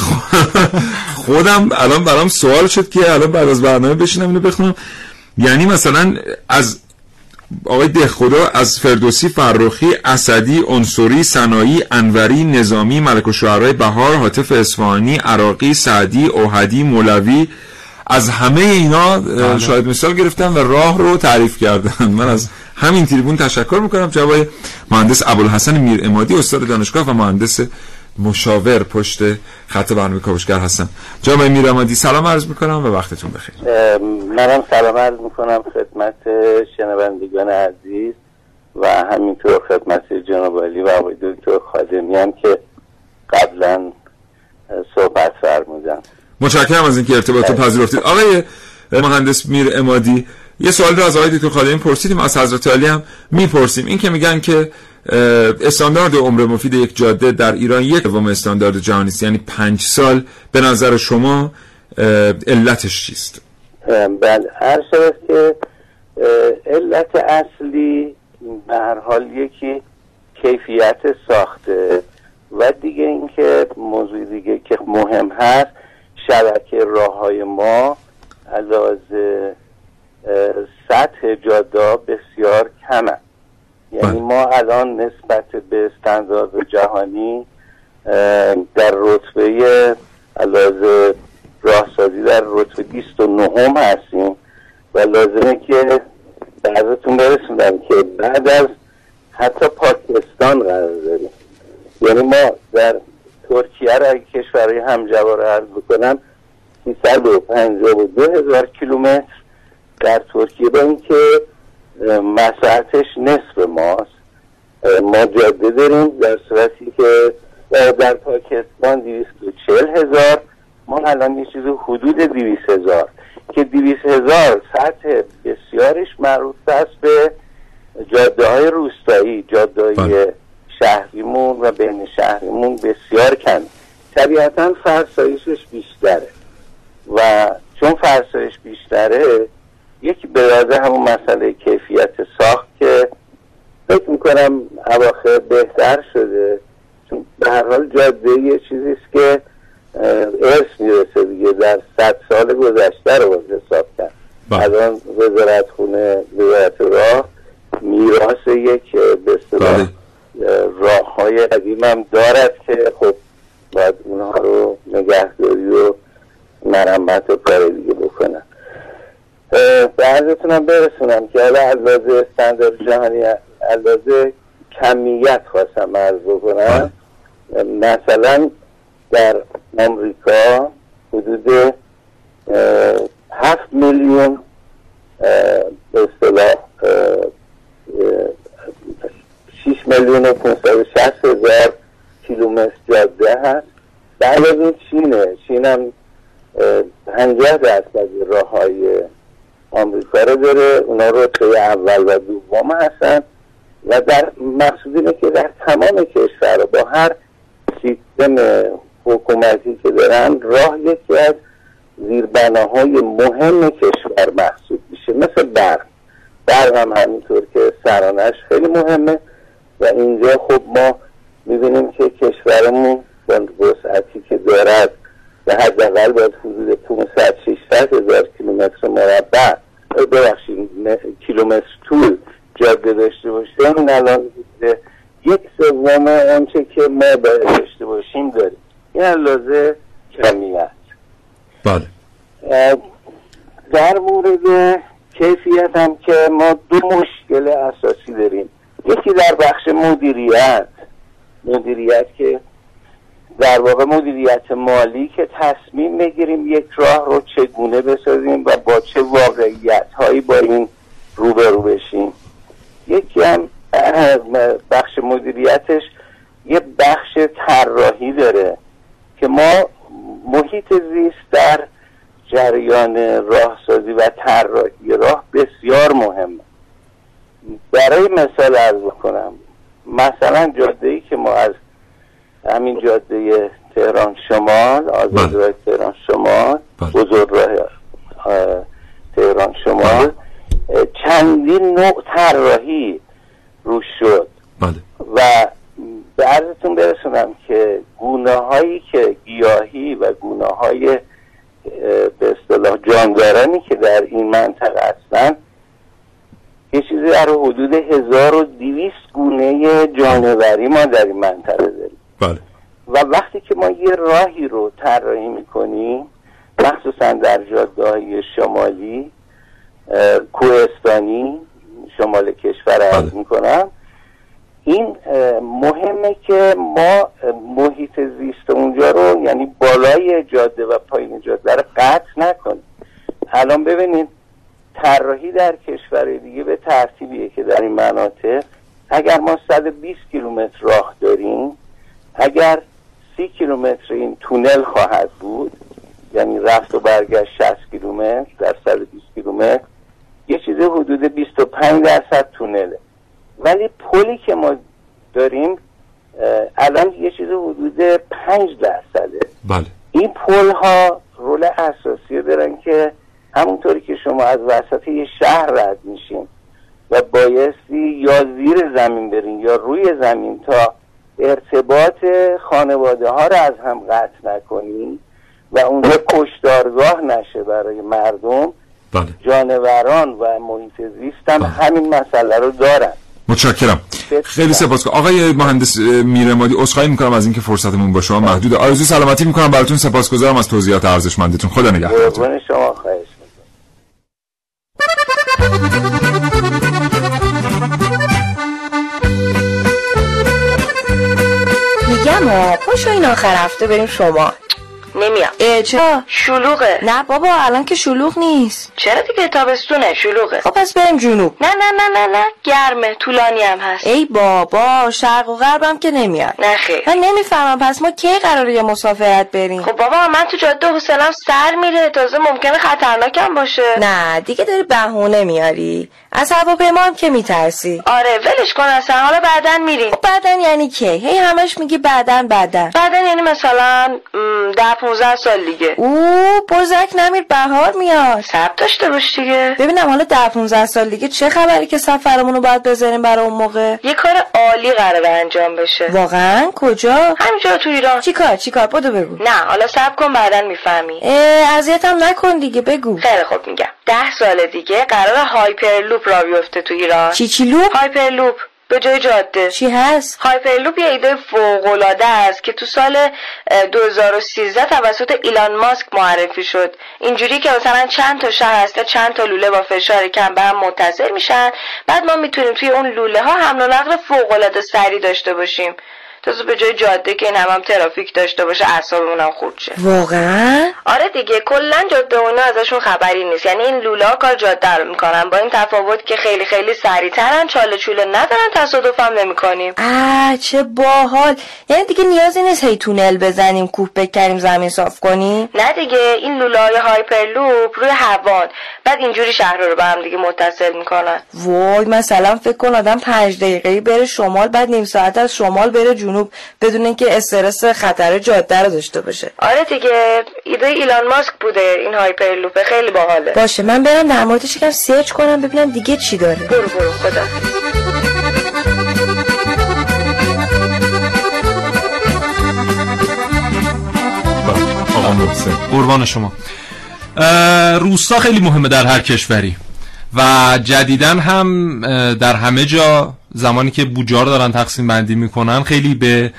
[1.15, 4.75] خودم الان برام سوال شد که الان بعد از برنامه بشینم اینو بخونم.
[5.37, 6.15] یعنی مثلا
[6.49, 6.77] از
[7.65, 14.51] آقای دهخدا از فردوسی فرخی اسدی انصوری سنایی انوری نظامی ملک و شعرهای بهار حاطف
[14.51, 17.47] اصفهانی عراقی سعدی اوهدی مولوی
[18.07, 19.59] از همه اینا بله.
[19.59, 24.47] شاید مثال گرفتن و راه رو تعریف کردن من از همین تریبون تشکر می‌کنم جواب
[24.91, 27.59] مهندس ابوالحسن میر امادی استاد دانشگاه و مهندس
[28.23, 29.19] مشاور پشت
[29.67, 30.89] خط برنامه کاوشگر هستم.
[31.21, 33.55] جناب میر امادی سلام عرض می‌کنم و وقتتون بخیر.
[34.35, 36.15] منم سلام عرض می‌کنم خدمت
[36.77, 38.13] شنوندگان عزیز
[38.75, 42.59] و همینطور خدمت جناب علی و آقای دکتر خادمی هم که
[43.33, 43.91] قبلا
[44.95, 45.99] صحبت فرمودن.
[46.41, 47.99] متشکرم از اینکه ارتباط رو پذیرفتید.
[47.99, 48.43] آقای
[48.91, 50.27] مهندس میر امادی
[50.63, 53.85] یه سوال رو از آقای دکتر خادمی پرسیدیم از حضرت علی هم می‌پرسیم.
[53.85, 54.71] این که میگن که
[55.61, 60.61] استاندارد عمر مفید یک جاده در ایران یک دوم استاندارد جهانی یعنی پنج سال به
[60.61, 61.51] نظر شما
[62.47, 63.41] علتش چیست؟
[64.21, 64.49] بله.
[64.61, 65.55] هر شد که
[66.65, 68.15] علت اصلی
[68.67, 69.81] به هر حال یکی
[70.41, 72.01] کیفیت ساخته
[72.59, 75.67] و دیگه اینکه موضوع دیگه که مهم هست
[76.27, 77.97] شبکه راه های ما
[78.53, 78.97] علاوه
[80.89, 83.17] سطح جاده بسیار کمه.
[83.91, 87.45] یعنی ما الان نسبت به استاندارد جهانی
[88.75, 89.95] در رتبه
[90.37, 91.13] علاوه
[91.61, 94.35] راهسازی در رتبه 29 هم هستیم
[94.93, 96.01] و لازمه که
[96.63, 98.67] بعضتون برسوندم که بعد از
[99.31, 101.29] حتی پاکستان قرار داریم.
[102.01, 102.95] یعنی ما در
[103.49, 106.19] ترکیه را کشورهای همجوار عرض بکنم
[107.03, 109.40] 352 هزار کیلومتر
[110.01, 111.41] در ترکیه با اینکه
[112.23, 114.21] مساحتش نصف ماست.
[115.01, 117.33] ما جاده داریم در صورتی که
[117.99, 120.41] در پاکستان 240 هزار
[120.87, 123.09] ما الان یه چیز حدود 200 هزار.
[123.53, 127.31] که 200 هزار سطح بسیارش مربوط است به
[128.07, 129.45] جاده های روستایی.
[129.47, 130.33] جاده های بله.
[130.79, 133.61] شهریمون و بین شهریمون بسیار کم.
[134.15, 136.27] طبیعتا فرسایشش بیشتره.
[137.15, 139.47] و چون فرسایش بیشتره
[140.01, 143.07] یکی به همون مسئله کیفیت ساخت که
[143.87, 146.59] فکر می‌کنم اواخر بهتر شده
[147.09, 149.41] چون به هر حال جاده یه چیزی است که
[150.43, 154.13] ارث می‌رسه دیگه در صد سال گذشته رو باید حساب کرد
[154.49, 154.63] بله.
[154.63, 157.29] الان وزارت خونه وزارت راه
[157.81, 159.89] میراث یک به اصطلاح بله.
[160.79, 163.15] راه های قدیم هم دارد که خب
[163.71, 165.93] باید اونها رو نگهداری و
[166.65, 168.40] مرمت و کار دیگه بکنن اه،
[169.97, 173.23] به عرضتونم برسونم که حالا علاوه استاندارد جهانی
[173.69, 174.31] علاوه
[174.81, 176.91] کمیت خواستم عرض بکنم.
[177.81, 178.49] مثلا
[179.11, 179.35] در
[179.77, 180.71] امریکا
[181.13, 181.73] حدود اه،
[183.31, 184.39] هفت میلیون
[185.23, 188.29] اه، به اصطلاح اه، اه،
[189.65, 191.73] 6 میلیون و 560 هزار
[192.27, 193.67] کیلومتر جاده هست.
[194.19, 195.25] بعد از این چینه.
[195.47, 195.93] چین هم
[196.59, 196.83] اه،
[197.15, 199.01] 50 درصد راه های
[199.71, 203.23] آمریکا رو داره اونا رتبه اول و دوم هستن.
[203.87, 207.15] و در مقصود اینه که در تمام کشور با هر
[207.81, 208.35] سیستم
[209.05, 211.33] حکومتی که دارن راه یکی از
[211.97, 215.81] زیربناهای مهم کشور محسوب میشه مثل برق.
[216.45, 219.19] برق هم همینطور که سرانش خیلی مهمه.
[219.79, 220.99] و اینجا خب ما
[221.45, 223.03] می‌بینیم که کشورمون
[223.59, 224.91] وسعتی که دارد
[225.45, 227.35] به حداقل باید حدود 500
[227.71, 229.55] 600 هزار کیلومتر مربع
[230.11, 230.69] ببخشید
[231.27, 232.17] کیلومتر طول
[232.55, 233.51] جاده داشته باشه.
[233.59, 234.19] این الان
[235.25, 238.57] یک سوم آنچه که ما باید داشته باشیم داریم.
[238.93, 239.75] این علاوه
[240.23, 240.71] کمیت
[241.63, 241.87] بله.
[243.73, 244.79] در مورد
[245.13, 248.49] کیفیت هم که ما دو مشکل اساسی داریم.
[248.85, 250.67] یکی در بخش مدیریت.
[251.43, 252.39] مدیریت که
[253.39, 259.01] در واقع مدیریت مالی که تصمیم بگیریم یک راه رو چگونه بسازیم و با چه
[259.01, 260.67] واقعیت هایی با این
[261.15, 262.13] روبرو بشیم.
[262.87, 263.49] یکی هم
[264.71, 265.81] بخش مدیریتش
[266.45, 267.17] یه بخش
[267.47, 268.57] طراحی داره
[269.17, 269.69] که ما
[270.25, 271.67] محیط زیست در
[272.31, 276.39] جریان راهسازی و طراحی راه بسیار مهمه.
[277.71, 279.33] برای مثال ارز بکنم
[279.85, 281.51] مثلا جاده ای که ما از
[282.51, 286.59] همین جاده تهران شمال آزاد راه تهران شمال
[286.93, 287.67] بزرگ راه
[288.25, 288.63] اه،
[289.15, 290.11] تهران شمال.
[290.69, 292.99] اه، چندین نوع طراحی
[293.63, 294.27] روش شد.
[295.15, 295.47] و
[296.15, 300.99] به عرضتون برسونم که گونه هایی که گیاهی و گونه های
[302.19, 305.37] به اصطلاح جاندارانی که در این منطقه هستن
[306.73, 311.97] یه چیزی در حدود 1200 گونه جانوری ما در این منطقه داریم.
[312.21, 312.39] بله.
[312.87, 316.05] و وقتی که ما یه راهی رو طراحی می‌کنیم
[316.59, 319.11] مخصوصا در جاده های شمالی
[320.33, 321.39] کوهستانی
[321.97, 323.69] شمال کشور عرض می‌کنم
[324.63, 324.97] این
[325.41, 327.09] مهمه که ما
[327.57, 332.63] محیط زیست اونجا رو یعنی بالای جاده و پایین جاده رو قطع نکنیم
[333.33, 334.07] الان ببینید
[334.73, 338.43] طراحی در کشور دیگه به ترتیبیه که در این مناطق
[338.89, 341.57] اگر ما 120 کیلومتر راه داریم
[342.15, 342.61] اگر
[343.17, 345.51] 30 کیلومتر این تونل خواهد بود
[346.13, 349.63] یعنی رفت و برگشت 60 کیلومتر در 120 کیلومتر
[350.27, 352.79] یه چیز حدود 25 درصد تونله.
[353.39, 354.55] ولی پلی که ما
[355.13, 355.57] داریم
[356.57, 357.81] الان یه چیز حدود
[358.11, 359.19] 5 درصده.
[359.49, 359.65] بله.
[359.91, 362.91] این پل ها رول اساسی دارن که
[363.33, 366.27] همونطوری که شما از وسط یه شهر رد میشین
[366.91, 370.73] و بایستی یا زیر زمین برین یا روی زمین تا
[371.21, 372.05] ارتباط
[372.49, 374.99] خانواده ها رو از هم قطع نکنین
[375.51, 378.53] و اونجا کشدارگاه نشه برای مردم.
[378.93, 379.07] بله.
[379.25, 382.93] جانوران و محیط زیست هم همین مسئله رو دارن.
[383.27, 383.81] متشکرم.
[384.23, 389.25] خیلی سپاس آقای مهندس میرمادی عذرخواهی می‌کنم از اینکه فرصتمون با شما محدود آرزوی سلامتی
[389.25, 389.51] می‌کنم.
[389.51, 391.49] براتون سپاسگزارم از توضیحات ارزشمندتون.
[391.49, 393.07] خدا نگهدار قربون شما خواهش
[395.51, 396.10] میگم
[402.29, 404.33] ها پاشو این آخر هفته بریم شما.
[404.95, 405.29] نمیام.
[405.39, 406.79] اه چرا؟ شلوغه.
[406.81, 408.71] نه بابا الان که شلوغ نیست.
[408.75, 410.41] چرا دیگه تابستونه؟ شلوغه.
[410.41, 411.35] خب پس بریم جنوب.
[411.41, 412.25] نه نه نه نه نه.
[412.43, 412.95] گرمه.
[412.99, 413.87] طولانی هم هست.
[413.87, 416.33] ای بابا شرق و غربم که نمیاد.
[416.39, 416.83] نه خیر.
[416.87, 417.59] من نمی‌فهمم.
[417.59, 421.89] پس ما کی قراره یه مسافرت بریم؟ خب بابا من تو جاده حوصلم سر میره.
[421.89, 423.75] تازه ممکنه خطرناکم باشه.
[423.81, 425.89] نه دیگه داری بهونه میاری.
[426.11, 427.83] از هواپیما هم که میترسی.
[427.85, 428.95] آره ولش کن اصلا.
[428.95, 433.99] حالا بعدا میریم خب بعدن یعنی کی؟ هی همش میگی بعدن بعدن بعدا یعنی مثلا
[434.57, 435.73] ده 15 سال دیگه.
[435.77, 436.05] او
[436.49, 438.21] بزرگ نمیر بهار میاد.
[438.21, 439.55] سب داشته باش دیگه.
[439.59, 443.33] ببینم حالا ده 15 سال دیگه چه خبری که سفرمون رو باید بذاریم برای اون
[443.33, 445.87] موقع؟ یه کار عالی قراره انجام بشه.
[445.91, 448.01] واقعا؟ کجا؟ همینجا تو ایران.
[448.01, 449.23] چیکار چیکار بدو بگو.
[449.23, 451.01] نه حالا سب کن بعدا می‌فهمی.
[451.57, 452.97] اذیتم نکن دیگه بگو.
[452.97, 453.65] خیلی خوب میگم.
[453.85, 457.11] ده سال دیگه قرار hyperloop راه بیفته تو ایران.
[457.11, 458.35] چی چی loop؟ hyperloop.
[458.67, 459.51] به جای جاده.
[459.51, 463.09] چی هست؟ hyperloop یه ایده فوق‌العاده است که تو سال
[463.51, 466.75] اه، 2013 توسط ایلان ماسک معرفی شد.
[466.99, 470.59] اینجوری که مثلا چند تا شهر هسته چند تا لوله با فشار کم به هم
[470.59, 471.51] متصل میشن.
[471.87, 475.75] بعد ما می‌تونیم توی اون لوله ها حمل و نقل فوق‌العاده سریع داشته باشیم.
[476.23, 479.71] تازه به جای جاده که این هم, هم ترافیک داشته باشه اعصابمون هم خورد شه.
[479.77, 483.45] واقعا؟ آره دیگه کلا جاده و اینا ازشون خبری نیست.
[483.45, 485.23] یعنی این لوله ها کار جاده رو می‌کنن.
[485.23, 489.73] با این تفاوت که خیلی خیلی سریعترن چاله چوله ندارن تصادف هم نمی‌کنیم.
[489.77, 491.35] آه چه باحال.
[491.69, 496.37] یعنی دیگه نیازی نیست هی تونل بزنیم کوه بکریم زمین صاف کنیم؟ نه دیگه این
[496.37, 498.47] لوله های هایپرلوپ روی هوان.
[498.83, 501.21] بعد اینجوری شهر رو به هم دیگه متصل می‌کنن.
[501.33, 505.95] وای مثلا فکر کن آدم پنج دقیقه بره شمال بعد نیم ساعت از شمال بره
[505.95, 506.10] جنوب.
[506.61, 509.31] بدون اینکه استرس خطر جاده رو داشته باشه.
[509.39, 513.31] آره دیگه ایده ایلان ماسک بوده این هایپرلوپ خیلی باحاله.
[513.31, 516.47] باشه من برم در موردش یکم سرچ کنم ببینم دیگه چی داره.
[516.47, 517.21] برو برو خدا.
[525.71, 526.31] قربان شما.
[527.79, 529.55] روستا خیلی مهمه در هر کشوری.
[530.13, 530.21] و
[530.63, 531.81] جدیدن هم
[532.13, 536.33] در همه جا زمانی که بوجار دارن تقسیم بندی می‌کنن خیلی به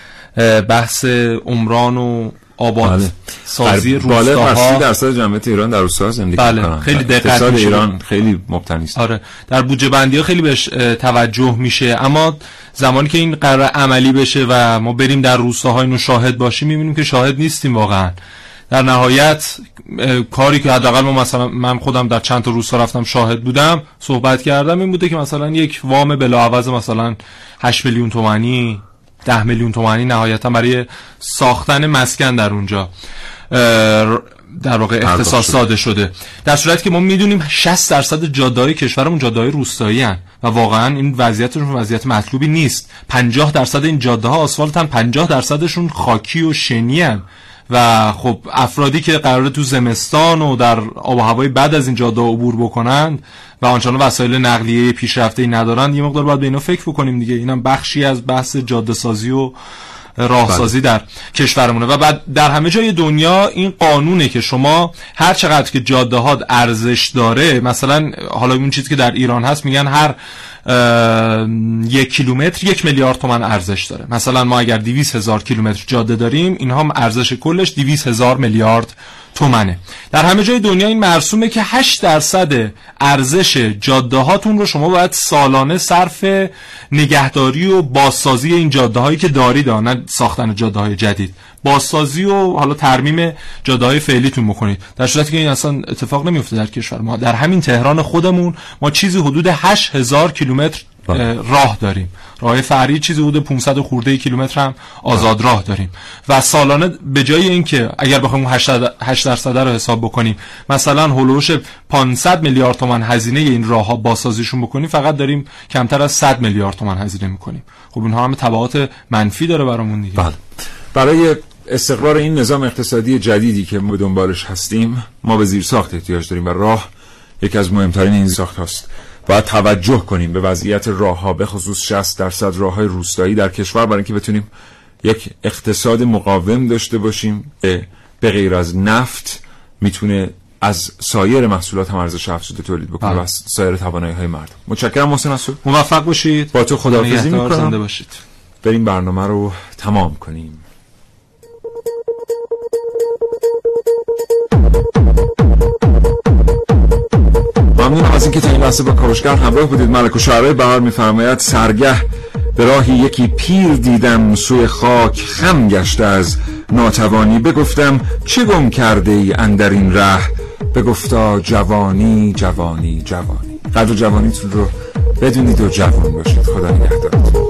[0.68, 1.04] بحث
[1.44, 3.10] عمران و آباد بله.
[3.44, 6.80] سازی بالغ بر 30 روستاها درصد جمعیت ایران در روستاها زندگی بله، می‌کنن.
[6.80, 7.42] خیلی دقت.
[7.42, 10.64] ایران خیلی مبتنی است آره در بودجه بندی ها خیلی بهش
[11.00, 12.36] توجه میشه اما
[12.74, 16.94] زمانی که این قرار عملی بشه و ما بریم در روستاها اینو شاهد باشیم می‌بینیم
[16.94, 18.10] که شاهد نیستیم واقعا
[18.72, 19.56] در نهایت
[20.30, 24.42] کاری که حداقل ما مثلا من خودم در چند تا روستا رفتم شاهد بودم صحبت
[24.42, 27.16] کردم این بوده که مثلا یک وام بلاعوض مثلا
[27.60, 28.82] 8 میلیون تومانی
[29.24, 30.84] 10 میلیون تومانی نهایتا برای
[31.18, 32.88] ساختن مسکن در اونجا
[34.62, 35.50] در واقع اختصاص.
[35.54, 36.10] داده شده
[36.44, 41.14] در صورتی که ما می‌دونیم 60 درصد جاده‌های کشورمون جاده‌های روستایی هن و واقعا این
[41.18, 47.00] وضعیتشون وضعیت مطلوبی نیست 50 درصد این جاده ها آسفالتن 50 درصدشون خاکی و شنی
[47.00, 47.22] هن.
[47.72, 51.96] و خب افرادی که قراره تو زمستان و در آب و هوای بعد از این
[51.96, 53.22] جاده عبور بکنند
[53.62, 57.34] و آنچنان وسایل نقلیه پیشرفته ای ندارند یه مقدار باید به اینا فکر بکنیم دیگه.
[57.34, 59.52] اینم بخشی از بحث جاده سازی و
[60.16, 61.00] راهسازی در
[61.34, 61.86] کشورمونه.
[61.86, 66.38] و بعد در همه جای دنیا این قانونه که شما هر چقدر که جاده ها
[66.48, 70.14] ارزش داره مثلا حالا اون چیزی که در ایران هست میگن هر
[71.88, 74.06] یک کیلومتر یک میلیارد تومن ارزش داره.
[74.10, 78.94] مثلا ما اگر دیویس هزار کیلومتر جاده داریم اینها ارزش کلش دیویس هزار میلیارد
[79.34, 79.78] تومنه.
[80.12, 85.12] در همه جای دنیا این مرسومه که 8 درصد ارزش جاده هاتون رو شما باید
[85.12, 86.24] سالانه صرف
[86.92, 91.34] نگهداری و بازسازی این جاده هایی که دارید نه ساختن جاده های جدید.
[91.64, 93.32] بازسازی و حالا ترمیم
[93.64, 94.78] جاده های فعلیتون بکنید.
[94.96, 97.16] در صورتی که این اصلا اتفاق نمیفته در کشور ما.
[97.16, 100.82] در همین تهران خودمون ما چیزی حدود 8000 کیلومتر
[101.48, 102.08] راه داریم.
[102.40, 105.90] راه فرعی چیزی حدود 500 و خورده کیلومتر هم آزاد راه داریم.
[106.28, 110.36] و سالانه به جای اینکه اگر بخوایم 8 درصد رو حساب بکنیم
[110.70, 111.50] مثلا هولوش
[111.88, 116.76] 500 میلیارد تومان هزینه این راه ها بازسازیشون بکنیم فقط داریم کمتر از 100 میلیارد
[116.76, 117.62] تومان هزینه می‌کنیم.
[117.90, 120.16] خب اینها هم تبعات منفی داره برامون دیگه.
[120.16, 120.32] بله.
[120.94, 121.36] برای
[121.68, 126.28] استقرار این نظام اقتصادی جدیدی که ما به دنبالش هستیم ما به زیر ساخت احتیاج
[126.28, 126.88] داریم و راه
[127.42, 128.88] یکی از مهمترین این ساخت هاست
[129.26, 133.48] باید توجه کنیم به وضعیت راه ها به خصوص 60 درصد راه های روستایی در
[133.48, 134.46] کشور برای اینکه بتونیم
[135.04, 137.52] یک اقتصاد مقاوم داشته باشیم
[138.20, 139.42] به غیر از نفت
[139.80, 143.18] می‌تونه از سایر محصولات هم ارزش افزوده تولید بکنه بله.
[143.18, 144.54] و از سایر توانایی های مردم.
[144.68, 146.52] متشکرم محسن اسود موفق باشید.
[146.52, 147.56] با تو خداحافظی می‌کنم.
[147.56, 148.08] زنده باشید.
[148.62, 150.58] بریم برنامه رو تمام کنیم.
[157.92, 159.90] ممنون از اینکه تا این لحظه با کاوشگر همراه بودید.
[159.90, 161.94] ملک و شعره بهار میفرماید سرگه
[162.56, 166.36] به راهی یکی پیر دیدم سوی خاک خم گشته از
[166.72, 167.38] ناتوانی.
[167.38, 170.18] بگفتم چه گم کرده ای اندر این ره؟
[170.74, 173.60] بگفتا جوانی جوانی جوانی.
[173.74, 174.68] قدر جوانیتون رو
[175.20, 176.42] بدونید و جوان باشید.
[176.42, 177.41] خدا نگهدارتون.